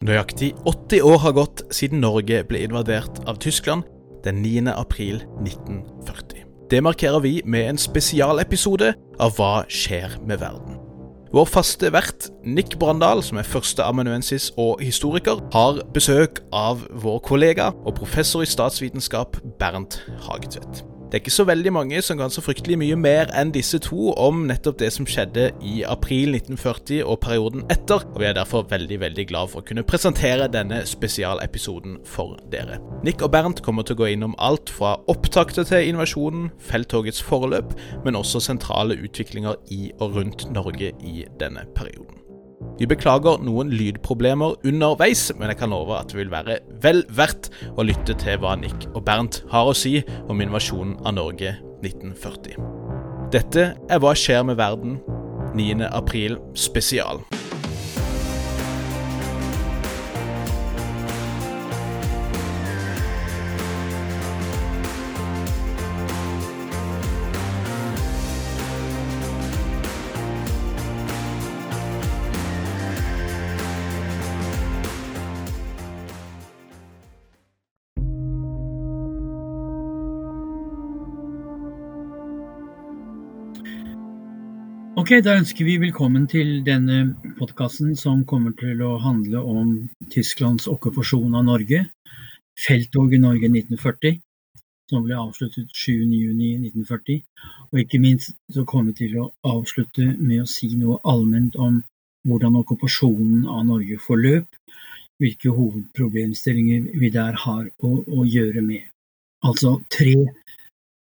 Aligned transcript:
Nøyaktig 0.00 0.54
80 0.64 1.02
år 1.04 1.18
har 1.20 1.34
gått 1.36 1.60
siden 1.76 2.00
Norge 2.00 2.38
ble 2.48 2.62
invadert 2.64 3.18
av 3.28 3.36
Tyskland 3.44 3.84
den 4.24 4.38
9. 4.40 4.70
april 4.72 5.18
1940. 5.44 6.46
Det 6.72 6.78
markerer 6.80 7.20
vi 7.20 7.32
med 7.44 7.66
en 7.68 7.80
spesialepisode 7.82 8.94
av 9.20 9.34
Hva 9.36 9.66
skjer 9.68 10.14
med 10.24 10.40
verden? 10.40 10.78
Vår 11.36 11.44
faste 11.52 11.90
vert, 11.92 12.30
Nick 12.48 12.78
Brandal, 12.80 13.20
som 13.20 13.42
er 13.42 13.50
førsteamanuensis 13.50 14.54
og 14.56 14.80
historiker, 14.80 15.44
har 15.52 15.82
besøk 15.92 16.40
av 16.48 16.80
vår 17.04 17.20
kollega 17.28 17.68
og 17.84 17.98
professor 18.00 18.40
i 18.40 18.48
statsvitenskap 18.48 19.36
Bernt 19.60 20.00
Hagetvedt. 20.24 20.80
Det 21.10 21.16
er 21.16 21.22
ikke 21.24 21.32
så 21.34 21.42
veldig 21.48 21.72
mange 21.74 22.00
som 22.06 22.20
kan 22.20 22.30
så 22.30 22.42
fryktelig 22.44 22.76
mye 22.78 22.94
mer 22.94 23.32
enn 23.34 23.50
disse 23.50 23.80
to 23.82 24.12
om 24.14 24.44
nettopp 24.46 24.76
det 24.78 24.92
som 24.94 25.08
skjedde 25.10 25.48
i 25.66 25.80
april 25.82 26.36
1940 26.38 27.00
og 27.02 27.18
perioden 27.24 27.64
etter, 27.74 28.04
og 28.12 28.20
vi 28.22 28.28
er 28.28 28.36
derfor 28.38 28.68
veldig 28.70 29.00
veldig 29.02 29.24
glad 29.26 29.50
for 29.50 29.64
å 29.64 29.66
kunne 29.66 29.82
presentere 29.82 30.46
denne 30.54 30.84
spesialepisoden 30.86 31.98
for 32.06 32.38
dere. 32.54 32.78
Nick 33.02 33.26
og 33.26 33.34
Bernt 33.34 33.64
kommer 33.66 33.82
til 33.82 33.98
å 33.98 34.04
gå 34.04 34.12
innom 34.12 34.38
alt 34.38 34.70
fra 34.70 35.00
opptakter 35.10 35.66
til 35.66 35.90
invasjonen, 35.90 36.52
felttogets 36.62 37.18
forløp, 37.26 37.74
men 38.06 38.14
også 38.14 38.46
sentrale 38.46 38.94
utviklinger 39.02 39.58
i 39.74 39.90
og 39.98 40.14
rundt 40.14 40.46
Norge 40.54 40.94
i 41.02 41.24
denne 41.42 41.66
perioden. 41.74 42.29
Vi 42.80 42.88
beklager 42.88 43.42
noen 43.44 43.72
lydproblemer 43.72 44.56
underveis, 44.68 45.26
men 45.36 45.52
jeg 45.52 45.60
kan 45.60 45.72
love 45.72 45.98
at 45.98 46.12
det 46.12 46.20
vil 46.20 46.32
være 46.32 46.58
vel 46.80 47.02
verdt 47.12 47.50
å 47.76 47.84
lytte 47.84 48.16
til 48.20 48.40
hva 48.40 48.54
Nick 48.60 48.88
og 48.94 49.04
Bernt 49.08 49.42
har 49.52 49.68
å 49.68 49.76
si 49.76 49.98
om 50.28 50.40
invasjonen 50.40 50.96
av 51.04 51.18
Norge 51.18 51.56
1940. 51.84 52.56
Dette 53.30 53.66
er 53.76 54.02
Hva 54.02 54.14
skjer 54.16 54.42
med 54.48 54.58
verden 54.60 54.98
9. 55.54 55.86
april 55.92 56.38
spesial. 56.54 57.20
Ok, 85.00 85.14
Da 85.24 85.32
ønsker 85.38 85.64
vi 85.64 85.78
velkommen 85.80 86.26
til 86.28 86.48
denne 86.60 87.14
podkasten 87.38 87.94
som 87.96 88.18
kommer 88.28 88.52
til 88.52 88.82
å 88.84 88.98
handle 89.00 89.40
om 89.48 89.70
Tysklands 90.12 90.66
okkupasjon 90.68 91.38
av 91.38 91.46
Norge. 91.46 91.78
Felttoget 92.66 93.22
Norge 93.22 93.48
1940, 93.48 94.20
som 94.92 95.06
ble 95.06 95.16
avsluttet 95.16 95.72
7.6.1940. 95.72 97.24
Og 97.70 97.80
ikke 97.80 98.02
minst 98.04 98.36
så 98.52 98.66
kommer 98.68 98.92
vi 98.92 99.06
til 99.06 99.16
å 99.22 99.30
avslutte 99.54 100.04
med 100.18 100.44
å 100.44 100.52
si 100.52 100.68
noe 100.76 101.00
allment 101.08 101.56
om 101.56 101.80
hvordan 102.28 102.60
okkupasjonen 102.60 103.48
av 103.48 103.64
Norge 103.72 103.96
forløp, 104.04 104.48
hvilke 105.16 105.56
hovedproblemstillinger 105.56 106.90
vi 107.00 107.14
der 107.14 107.40
har 107.48 107.70
å, 107.80 108.02
å 108.04 108.28
gjøre 108.28 108.68
med. 108.68 108.84
Altså 109.48 109.78
tre 109.88 110.18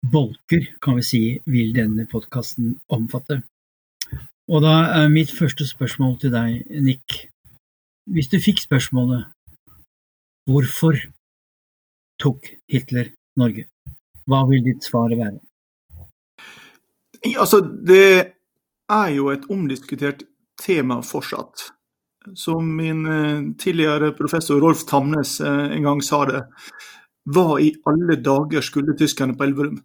bolker, 0.03 0.73
kan 0.83 0.99
vi 0.99 1.11
si, 1.15 1.27
vil 1.47 1.71
denne 1.77 2.11
podkasten 2.11 2.81
omfatte. 2.91 3.45
Og 4.47 4.61
da 4.63 4.75
er 4.95 5.09
mitt 5.11 5.31
første 5.35 5.65
spørsmål 5.67 6.13
til 6.21 6.31
deg, 6.31 6.61
Nick. 6.83 7.17
Hvis 8.07 8.29
du 8.31 8.37
fikk 8.39 8.61
spørsmålet 8.63 9.25
hvorfor 10.47 10.95
tok 12.23 12.47
Hitler 12.71 13.11
Norge, 13.35 13.65
hva 14.23 14.45
vil 14.47 14.63
ditt 14.63 14.87
svar 14.87 15.11
være? 15.11 15.41
Altså, 17.35 17.59
det 17.59 18.31
er 18.87 19.09
jo 19.17 19.27
et 19.33 19.49
omdiskutert 19.51 20.23
tema 20.63 21.01
fortsatt. 21.03 21.73
Som 22.35 22.71
min 22.79 23.05
eh, 23.07 23.43
tidligere 23.59 24.13
professor 24.15 24.63
Rolf 24.63 24.85
Tamnes 24.87 25.41
eh, 25.41 25.75
en 25.75 25.83
gang 25.83 26.01
sa 26.03 26.23
det, 26.27 26.41
hva 27.27 27.59
i 27.59 27.73
alle 27.87 28.15
dager 28.23 28.63
skulle 28.63 28.95
tyskerne 28.95 29.35
på 29.35 29.43
Elverum? 29.43 29.79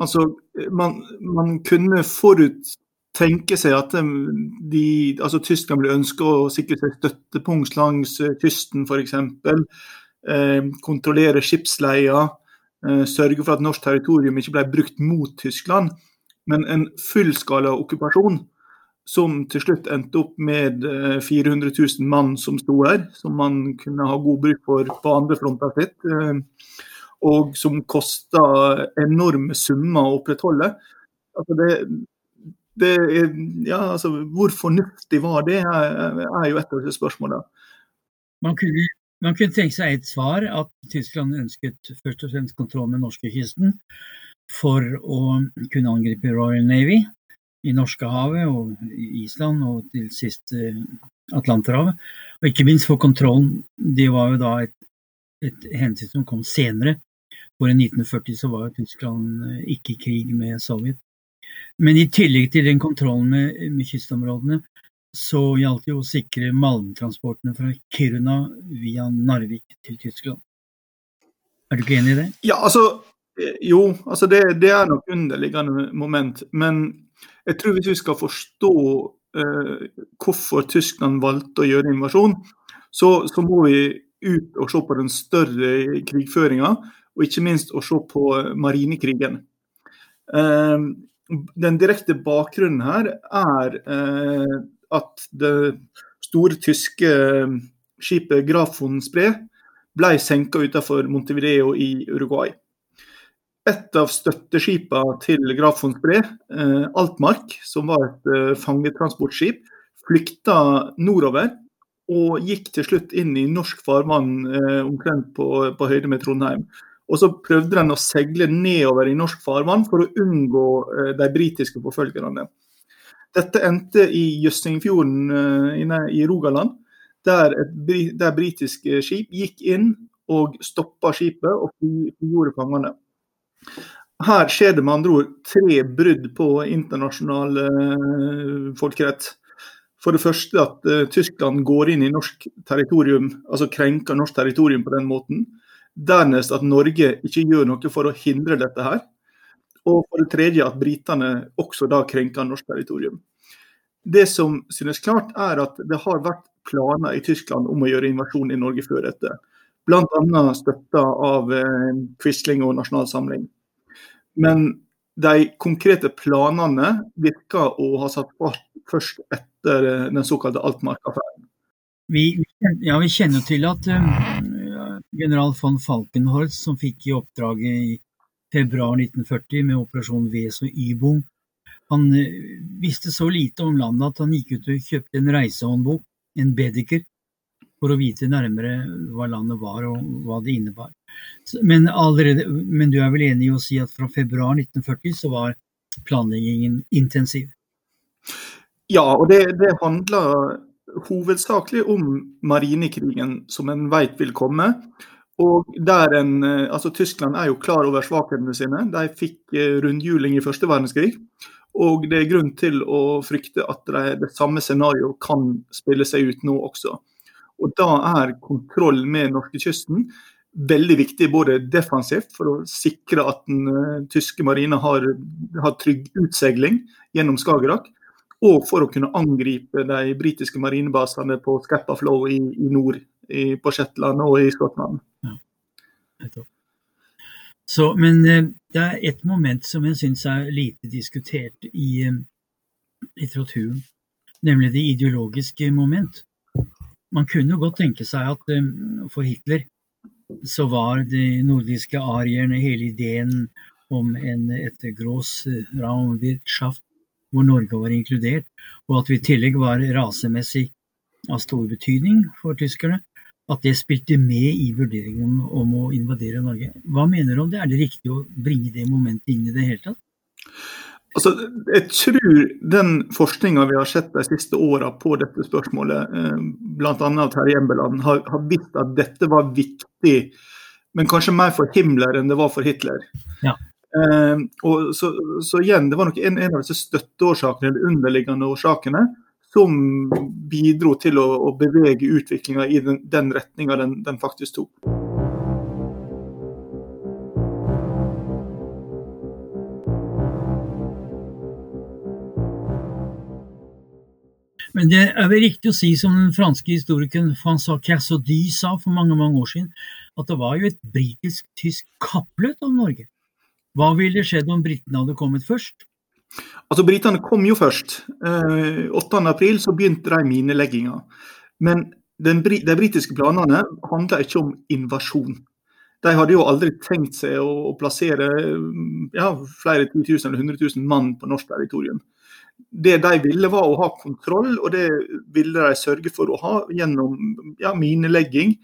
Altså, 0.00 0.26
man, 0.74 1.00
man 1.20 1.58
kunne 1.66 2.02
forut 2.06 2.74
tenke 3.16 3.56
seg 3.58 3.74
at 3.74 3.94
de, 3.94 4.84
altså 5.20 5.40
Tyskland 5.42 5.82
blir 5.82 5.96
ønske 5.96 6.26
å 6.26 6.50
sikre 6.52 6.78
seg 6.80 6.98
støttepunkt 6.98 7.76
langs 7.78 8.18
eh, 8.22 8.36
kysten 8.42 8.86
f.eks. 8.86 9.16
Eh, 10.28 10.68
kontrollere 10.84 11.40
skipsleia, 11.40 12.28
eh, 12.86 13.04
sørge 13.08 13.42
for 13.42 13.56
at 13.56 13.64
norsk 13.64 13.82
territorium 13.84 14.38
ikke 14.38 14.54
ble 14.58 14.66
brukt 14.74 15.02
mot 15.02 15.32
Tyskland. 15.40 15.94
Men 16.50 16.66
en 16.68 16.86
fullskala 17.00 17.72
okkupasjon 17.82 18.40
som 19.08 19.40
til 19.50 19.64
slutt 19.64 19.88
endte 19.90 20.20
opp 20.20 20.36
med 20.38 20.84
400 21.24 21.70
eh, 21.72 21.80
000 21.98 22.10
mann 22.10 22.36
som 22.38 22.60
sto 22.60 22.82
her, 22.84 23.08
som 23.16 23.34
man 23.36 23.74
kunne 23.80 24.06
ha 24.06 24.20
god 24.20 24.44
bruk 24.44 24.62
for 24.66 24.92
på 25.02 25.16
andre 25.16 25.38
fronter 25.40 25.72
sitt, 25.78 25.96
og 27.26 27.56
som 27.58 27.82
kosta 27.84 28.42
enorme 29.00 29.56
summer 29.58 30.06
å 30.06 30.20
opprettholde. 30.20 30.70
Altså 31.36 31.56
det, 31.58 31.72
det 32.78 32.94
ja, 33.66 33.80
altså, 33.92 34.12
hvor 34.30 34.52
fornuftig 34.54 35.22
var 35.22 35.44
det, 35.48 35.60
er 35.64 36.46
jo 36.50 36.60
et 36.60 36.72
av 36.72 36.80
disse 36.80 36.98
spørsmålene. 36.98 37.42
Man 38.44 38.56
kunne, 38.56 38.86
man 39.20 39.36
kunne 39.36 39.54
tenke 39.54 39.74
seg 39.74 39.98
et 39.98 40.08
svar, 40.08 40.46
at 40.46 40.70
Tyskland 40.92 41.36
ønsket 41.36 41.92
først 42.02 42.24
og 42.24 42.32
fremst 42.32 42.56
kontroll 42.56 42.88
med 42.92 43.02
norskekysten 43.02 43.74
for 44.50 44.84
å 45.02 45.40
kunne 45.72 45.92
angripe 45.92 46.32
Royal 46.32 46.64
Navy 46.66 47.02
i 47.66 47.74
Norskehavet 47.76 48.48
og 48.48 48.72
Island 48.96 49.64
og 49.66 49.84
til 49.92 50.08
sist 50.14 50.54
eh, 50.56 50.78
Atlanterhavet. 51.36 51.98
Og 52.40 52.48
ikke 52.48 52.66
minst 52.66 52.88
for 52.88 53.00
kontrollen. 53.00 53.60
Det 53.76 54.08
var 54.12 54.32
jo 54.32 54.40
da 54.40 54.54
et, 54.64 54.74
et 55.44 55.68
hensyn 55.76 56.10
som 56.14 56.26
kom 56.26 56.42
senere. 56.46 56.96
For 57.60 57.68
i 57.68 57.76
1940 57.76 58.38
så 58.40 58.48
var 58.48 58.66
jo 58.66 58.80
Tyskland 58.80 59.44
eh, 59.50 59.62
ikke 59.76 59.94
i 59.94 60.00
krig 60.06 60.34
med 60.34 60.62
Sovjet. 60.64 60.98
Men 61.80 61.96
i 61.96 62.08
tillegg 62.12 62.50
til 62.52 62.66
den 62.68 62.80
kontrollen 62.82 63.30
med, 63.32 63.60
med 63.72 63.88
kystområdene, 63.88 64.60
så 65.16 65.40
gjaldt 65.58 65.88
det 65.88 65.96
å 65.96 66.06
sikre 66.06 66.52
malmtransportene 66.54 67.54
fra 67.56 67.72
Kiruna 67.90 68.44
via 68.70 69.08
Narvik 69.10 69.78
til 69.82 69.98
Tyskland. 69.98 70.38
Er 71.70 71.78
du 71.78 71.84
ikke 71.84 71.98
enig 72.00 72.14
i 72.14 72.18
det? 72.20 72.26
Ja, 72.46 72.60
altså 72.60 73.04
Jo, 73.64 73.94
altså 74.04 74.26
det, 74.28 74.42
det 74.60 74.68
er 74.74 74.88
nok 74.90 75.06
underliggende 75.08 75.86
moment. 75.96 76.42
Men 76.52 76.82
jeg 77.48 77.56
tror 77.56 77.76
hvis 77.76 77.88
vi 77.88 77.94
skal 77.96 78.18
forstå 78.18 78.72
eh, 79.40 79.86
hvorfor 80.20 80.66
Tyskland 80.68 81.22
valgte 81.22 81.64
å 81.64 81.68
gjøre 81.68 81.94
invasjon, 81.94 82.34
så, 82.92 83.22
så, 83.30 83.44
må 83.46 83.62
vi 83.64 83.78
ut 84.26 84.58
og 84.60 84.68
se 84.68 84.82
på 84.84 84.96
den 84.98 85.08
større 85.08 86.02
krigføringa, 86.10 86.74
og 87.16 87.24
ikke 87.24 87.44
minst 87.46 87.72
å 87.72 87.80
se 87.84 87.96
på 88.10 88.26
marinekrigen. 88.60 89.40
Eh, 90.36 90.84
den 91.30 91.78
direkte 91.80 92.14
bakgrunnen 92.14 92.82
her 92.84 93.12
er 93.30 93.76
eh, 93.80 94.56
at 94.90 95.28
det 95.30 95.78
store 96.24 96.58
tyske 96.62 97.10
eh, 97.10 97.54
skipet 98.00 98.46
Graf 98.48 98.80
von 98.80 99.00
Spree 99.04 99.32
ble 99.98 100.16
senka 100.22 100.62
utenfor 100.62 101.08
Montevideo 101.10 101.74
i 101.74 102.06
Uruguay. 102.10 102.52
Et 103.68 103.96
av 104.00 104.08
støtteskipene 104.10 105.18
til 105.22 105.54
Graf 105.58 105.82
von 105.84 105.94
Spree, 105.98 106.22
eh, 106.50 106.86
Altmark, 106.98 107.58
som 107.66 107.90
var 107.92 108.06
et 108.06 108.30
eh, 108.34 108.54
fangetransportskip, 108.58 109.60
flykta 110.06 110.60
nordover 110.98 111.52
og 112.10 112.40
gikk 112.42 112.72
til 112.74 112.86
slutt 112.86 113.12
inn 113.14 113.36
i 113.38 113.46
norsk 113.46 113.82
farvann 113.86 114.32
eh, 114.48 114.80
omtrent 114.82 115.34
på, 115.36 115.46
på 115.76 115.90
høyde 115.90 116.10
med 116.10 116.24
Trondheim. 116.24 116.64
Og 117.10 117.18
så 117.18 117.30
prøvde 117.42 117.74
den 117.74 117.90
å 117.90 117.98
seile 117.98 118.46
nedover 118.50 119.10
i 119.10 119.16
norsk 119.18 119.42
farvann 119.42 119.86
for 119.88 120.04
å 120.04 120.10
unngå 120.22 120.66
eh, 120.94 121.12
de 121.18 121.28
britiske 121.34 121.82
forfølgerne. 121.82 122.46
Dette 123.34 123.62
endte 123.66 124.06
i 124.06 124.24
Jøssingfjorden 124.44 125.34
eh, 125.34 126.06
i 126.14 126.26
Rogaland, 126.30 126.76
der, 127.26 127.56
et, 127.60 127.72
der 128.16 128.36
britiske 128.36 129.02
skip 129.04 129.34
gikk 129.34 129.58
inn 129.66 129.90
og 130.30 130.54
stoppa 130.64 131.10
skipet 131.12 131.50
og 131.50 131.72
frigjorde 131.74 132.54
fangene. 132.56 132.94
Her 134.24 134.46
skjer 134.52 134.76
det 134.76 134.84
med 134.84 135.00
andre 135.00 135.12
ord 135.18 135.34
tre 135.48 135.82
brudd 135.84 136.28
på 136.36 136.46
internasjonal 136.68 137.58
uh, 137.60 138.66
folkerett. 138.78 139.26
For 140.00 140.16
det 140.16 140.22
første 140.22 140.60
at 140.62 140.86
Tyskland 141.12 141.60
går 141.68 141.90
inn 141.92 142.06
i 142.06 142.12
norsk 142.12 142.46
territorium, 142.68 143.26
altså 143.52 143.68
krenker 143.72 144.16
norsk 144.16 144.38
territorium 144.38 144.84
på 144.86 144.94
den 144.94 145.08
måten. 145.08 145.42
Dernest 146.00 146.52
at 146.56 146.64
Norge 146.64 147.16
ikke 147.26 147.44
gjør 147.44 147.66
noe 147.68 147.92
for 147.92 148.08
å 148.08 148.16
hindre 148.16 148.56
dette 148.60 148.84
her. 148.84 149.02
Og 149.88 150.04
for 150.08 150.22
det 150.22 150.30
tredje 150.32 150.64
at 150.64 150.78
britene 150.80 151.30
også 151.60 151.88
da 151.90 152.02
krenker 152.08 152.46
norsk 152.46 152.66
territorium. 152.68 153.20
Det 154.02 154.26
som 154.28 154.62
synes 154.72 155.00
klart, 155.04 155.32
er 155.36 155.60
at 155.60 155.80
det 155.88 155.98
har 156.04 156.22
vært 156.24 156.46
planer 156.68 157.16
i 157.16 157.22
Tyskland 157.24 157.68
om 157.68 157.82
å 157.84 157.88
gjøre 157.88 158.08
invasjon 158.08 158.52
i 158.52 158.58
Norge 158.60 158.84
før 158.86 159.04
dette. 159.08 159.34
Bl.a. 159.88 160.42
støtta 160.56 161.02
av 161.26 161.52
eh, 161.56 161.90
Quisling 162.20 162.62
og 162.64 162.76
Nasjonal 162.78 163.08
Samling. 163.10 163.46
Men 164.40 164.68
de 165.20 165.50
konkrete 165.60 166.12
planene 166.16 166.92
virker 167.20 167.80
å 167.80 167.90
ha 168.04 168.08
satt 168.12 168.30
fart 168.38 168.62
først 168.90 169.20
etter 169.34 169.88
eh, 169.88 170.06
den 170.12 170.24
såkalte 170.26 170.62
Altmark-affæren. 170.64 171.48
Vi, 172.10 172.24
ja, 172.82 172.96
vi 172.98 173.08
kjenner 173.12 173.42
til 173.46 173.66
at 173.68 173.86
uh, 173.86 174.40
general 175.10 175.54
von 175.58 175.78
Falkenhorst, 175.82 176.62
som 176.62 176.78
fikk 176.78 177.06
i 177.06 177.16
oppdraget 177.16 177.84
i 177.90 177.98
februar 178.52 178.96
1940 178.98 179.66
med 179.66 179.78
operasjon 179.78 180.28
Wes 180.32 180.60
og 180.62 180.70
Ybung, 180.70 181.22
han 181.90 182.06
uh, 182.14 182.26
visste 182.82 183.12
så 183.12 183.28
lite 183.28 183.66
om 183.66 183.78
landet 183.78 184.12
at 184.12 184.22
han 184.22 184.34
gikk 184.34 184.52
ut 184.56 184.68
og 184.70 184.90
kjøpte 184.90 185.18
en 185.18 185.32
reisehåndbok, 185.34 186.04
en 186.38 186.52
Bedeker, 186.54 187.02
for 187.80 187.94
å 187.94 187.98
vite 187.98 188.28
nærmere 188.30 188.84
hva 189.14 189.26
landet 189.30 189.58
var 189.60 189.86
og 189.88 190.04
hva 190.26 190.38
det 190.44 190.54
innebar. 190.58 190.92
Men, 191.64 191.88
allerede, 191.88 192.44
men, 192.46 192.92
du 192.92 193.00
er 193.00 193.10
vel 193.10 193.24
enig 193.30 193.48
i 193.48 193.54
å 193.56 193.62
si 193.62 193.80
at 193.80 193.90
fra 193.94 194.06
februar 194.12 194.52
1940 194.58 195.16
så 195.16 195.30
var 195.32 195.56
planleggingen 196.06 196.82
intensiv? 196.94 197.48
Ja, 198.92 199.06
og 199.16 199.30
det, 199.32 199.40
det 199.58 199.72
handler 199.80 200.58
hovedsakelig 201.08 201.84
om 201.90 202.10
marinekrigen 202.42 203.44
som 203.50 203.70
en 203.72 203.88
vet 203.92 204.18
vil 204.20 204.34
komme. 204.36 204.72
Og 205.40 205.68
der 205.86 206.12
en, 206.18 206.42
altså 206.44 206.92
Tyskland 206.92 207.36
er 207.38 207.48
jo 207.48 207.60
klar 207.60 207.86
over 207.88 208.04
svakhetene 208.04 208.54
sine. 208.56 208.84
De 208.92 209.06
fikk 209.16 209.54
eh, 209.56 209.78
rundhjuling 209.80 210.36
i 210.36 210.42
første 210.44 210.68
verdenskrig. 210.68 211.14
Og 211.80 212.08
det 212.10 212.18
er 212.18 212.28
grunn 212.30 212.50
til 212.58 212.82
å 212.82 213.20
frykte 213.24 213.64
at 213.70 213.86
det, 213.88 214.04
det 214.24 214.32
samme 214.36 214.60
scenarioet 214.64 215.20
kan 215.22 215.52
spille 215.72 216.04
seg 216.08 216.32
ut 216.32 216.44
nå 216.44 216.58
også. 216.66 216.96
Og 217.60 217.72
Da 217.78 217.88
er 218.20 218.38
kontroll 218.42 219.04
med 219.06 219.34
norskekysten 219.36 220.08
veldig 220.70 220.96
viktig 220.98 221.28
både 221.30 221.58
defensivt 221.70 222.32
for 222.34 222.50
å 222.50 222.54
sikre 222.68 223.22
at 223.30 223.44
den 223.46 223.68
uh, 223.70 224.00
tyske 224.10 224.42
marina 224.46 224.80
har, 224.82 225.06
har, 225.62 225.76
trygg 225.78 226.08
utseiling 226.18 226.80
gjennom 227.14 227.38
Skagerrak, 227.38 227.86
og 228.40 228.64
for 228.68 228.84
å 228.84 228.88
kunne 228.92 229.10
angripe 229.16 229.84
de 229.84 230.14
britiske 230.16 230.60
marinebasene 230.62 231.36
på 231.44 231.58
Scappa 231.64 231.96
Flow 231.98 232.24
i, 232.30 232.38
i 232.40 232.70
nord, 232.72 233.00
i, 233.28 233.54
på 233.60 233.72
Shetland 233.74 234.22
og 234.24 234.38
i 234.40 234.48
Skottland. 234.54 235.00
Ja. 235.26 235.36
Så, 237.70 237.92
men 238.00 238.24
uh, 238.26 238.48
det 238.72 238.82
er 238.82 239.04
et 239.12 239.20
moment 239.28 239.66
som 239.66 239.84
jeg 239.86 239.98
syns 240.00 240.24
er 240.28 240.48
lite 240.52 240.90
diskutert 240.90 241.68
i 241.70 242.08
uh, 242.08 242.16
litteraturen, 243.20 243.84
nemlig 244.46 244.72
det 244.74 244.88
ideologiske 244.96 245.68
moment 245.76 246.24
man 247.10 247.26
kunne 247.26 247.58
godt 247.58 247.80
tenke 247.82 248.06
seg 248.06 248.32
at 248.34 248.52
um, 248.54 249.08
for 249.12 249.26
Hitler 249.26 249.66
så 250.46 250.68
var 250.70 251.02
de 251.10 251.42
nordiske 251.42 251.98
arierne 251.98 252.60
hele 252.62 252.92
ideen 252.92 253.48
om 253.90 254.14
en, 254.14 254.44
et 254.54 254.84
gross 254.94 255.42
Raumwirtschaft 255.74 256.84
hvor 257.30 257.46
Norge 257.46 257.78
var 257.78 257.94
inkludert, 257.94 258.46
og 258.90 259.02
at 259.02 259.10
vi 259.10 259.18
i 259.20 259.24
tillegg 259.30 259.58
var 259.60 259.82
rasemessig 259.94 260.68
av 261.30 261.40
stor 261.42 261.66
betydning 261.70 262.24
for 262.40 262.58
tyskerne, 262.58 263.00
at 263.50 263.64
det 263.66 263.74
spilte 263.78 264.18
med 264.20 264.60
i 264.62 264.70
vurderingen 264.76 265.40
om 265.42 265.72
å 265.74 265.88
invadere 265.94 266.42
Norge. 266.42 266.70
Hva 266.86 267.06
mener 267.10 267.34
du 267.34 267.44
om 267.44 267.50
det? 267.50 267.58
Er 267.62 267.70
det 267.70 267.80
riktig 267.80 268.12
å 268.12 268.22
bringe 268.30 268.70
det 268.74 268.86
momentet 268.86 269.34
inn 269.34 269.48
i 269.48 269.54
det 269.54 269.66
hele 269.66 269.82
tatt? 269.88 269.98
Altså, 271.18 271.32
jeg 271.74 271.88
tror 271.90 272.36
den 272.72 272.92
forskninga 273.14 273.64
vi 273.66 273.74
har 273.74 273.88
sett 273.90 274.12
de 274.14 274.22
siste 274.28 274.54
åra 274.54 274.92
på 274.94 275.16
dette 275.18 275.42
spørsmålet, 275.42 276.12
bl.a. 276.78 276.94
av 276.94 277.32
Terje 277.34 277.58
Embeland, 277.58 278.04
har, 278.06 278.22
har 278.30 278.44
visst 278.50 278.78
at 278.78 278.94
dette 278.94 279.26
var 279.30 279.50
viktig, 279.56 280.18
men 280.94 281.10
kanskje 281.10 281.34
mer 281.34 281.50
for 281.56 281.70
Himmler 281.74 282.20
enn 282.20 282.30
det 282.30 282.38
var 282.38 282.52
for 282.54 282.66
Hitler. 282.66 283.02
Ja. 283.42 283.56
Eh, 283.90 284.36
og 284.62 284.94
så, 284.94 285.10
så, 285.42 285.62
igjen, 285.64 285.90
Det 285.90 285.98
var 285.98 286.10
nok 286.10 286.18
en, 286.22 286.38
en 286.38 286.54
av 286.54 286.62
disse 286.62 286.78
støtteårsakene, 286.78 287.72
eller 287.72 287.90
underliggende 287.90 288.46
årsakene, 288.46 289.02
som 289.50 289.74
bidro 290.50 290.94
til 291.02 291.18
å, 291.18 291.26
å 291.48 291.54
bevege 291.58 292.12
utviklinga 292.20 292.68
i 292.70 292.78
den, 292.86 293.02
den 293.10 293.32
retninga 293.34 293.80
den, 293.80 294.02
den 294.06 294.20
faktisk 294.22 294.60
tok. 294.60 294.70
Men 304.70 304.86
det 304.88 305.00
er 305.18 305.26
vel 305.28 305.42
riktig 305.42 305.72
å 305.72 305.76
si, 305.76 305.90
som 305.98 306.14
den 306.14 306.30
franske 306.32 306.70
historikeren 306.70 307.32
François 307.36 307.80
Cassaudy 307.82 308.44
sa 308.54 308.76
for 308.78 308.94
mange 308.94 309.16
mange 309.18 309.42
år 309.42 309.50
siden, 309.50 309.72
at 310.16 310.30
det 310.30 310.38
var 310.38 310.60
jo 310.60 310.70
et 310.70 310.78
britisk-tysk 310.94 311.88
kappløp 312.00 312.62
om 312.64 312.78
Norge. 312.78 313.10
Hva 313.78 313.92
ville 313.98 314.24
skjedd 314.26 314.50
om 314.50 314.64
britene 314.64 315.02
hadde 315.02 315.16
kommet 315.18 315.46
først? 315.46 315.86
Altså, 316.70 316.84
Britene 316.86 317.18
kom 317.22 317.42
jo 317.46 317.56
først. 317.58 318.04
Eh, 318.22 318.86
8.4 318.94 319.62
så 319.62 319.74
begynte 319.74 320.12
de 320.12 320.26
minelegginga. 320.26 321.00
Men 321.66 321.88
den, 322.22 322.42
de 322.44 322.76
britiske 322.78 323.16
planene 323.18 323.64
handla 323.90 324.20
ikke 324.22 324.38
om 324.42 324.52
invasjon. 324.70 325.40
De 326.00 326.12
hadde 326.16 326.32
jo 326.32 326.46
aldri 326.46 326.70
tenkt 326.80 327.18
seg 327.18 327.40
å, 327.42 327.48
å 327.70 327.74
plassere 327.78 328.28
ja, 329.16 329.32
flere 329.60 329.90
10 329.90 330.06
000 330.06 330.30
eller 330.30 330.44
100 330.46 330.62
000 330.62 330.86
mann 330.88 331.16
på 331.20 331.28
norsk 331.28 331.50
territorium 331.50 332.00
det 332.70 332.98
de 333.02 333.14
ville 333.24 333.48
var 333.50 333.66
å 333.66 333.78
ha 333.80 333.88
kontroll, 334.00 334.58
og 334.58 334.72
det 334.74 334.88
ville 335.34 335.70
de 335.70 335.78
sørge 335.78 336.12
for 336.14 336.30
å 336.30 336.38
ha 336.42 336.54
gjennom 336.74 337.16
ja, 337.60 337.72
minelegging 337.76 338.54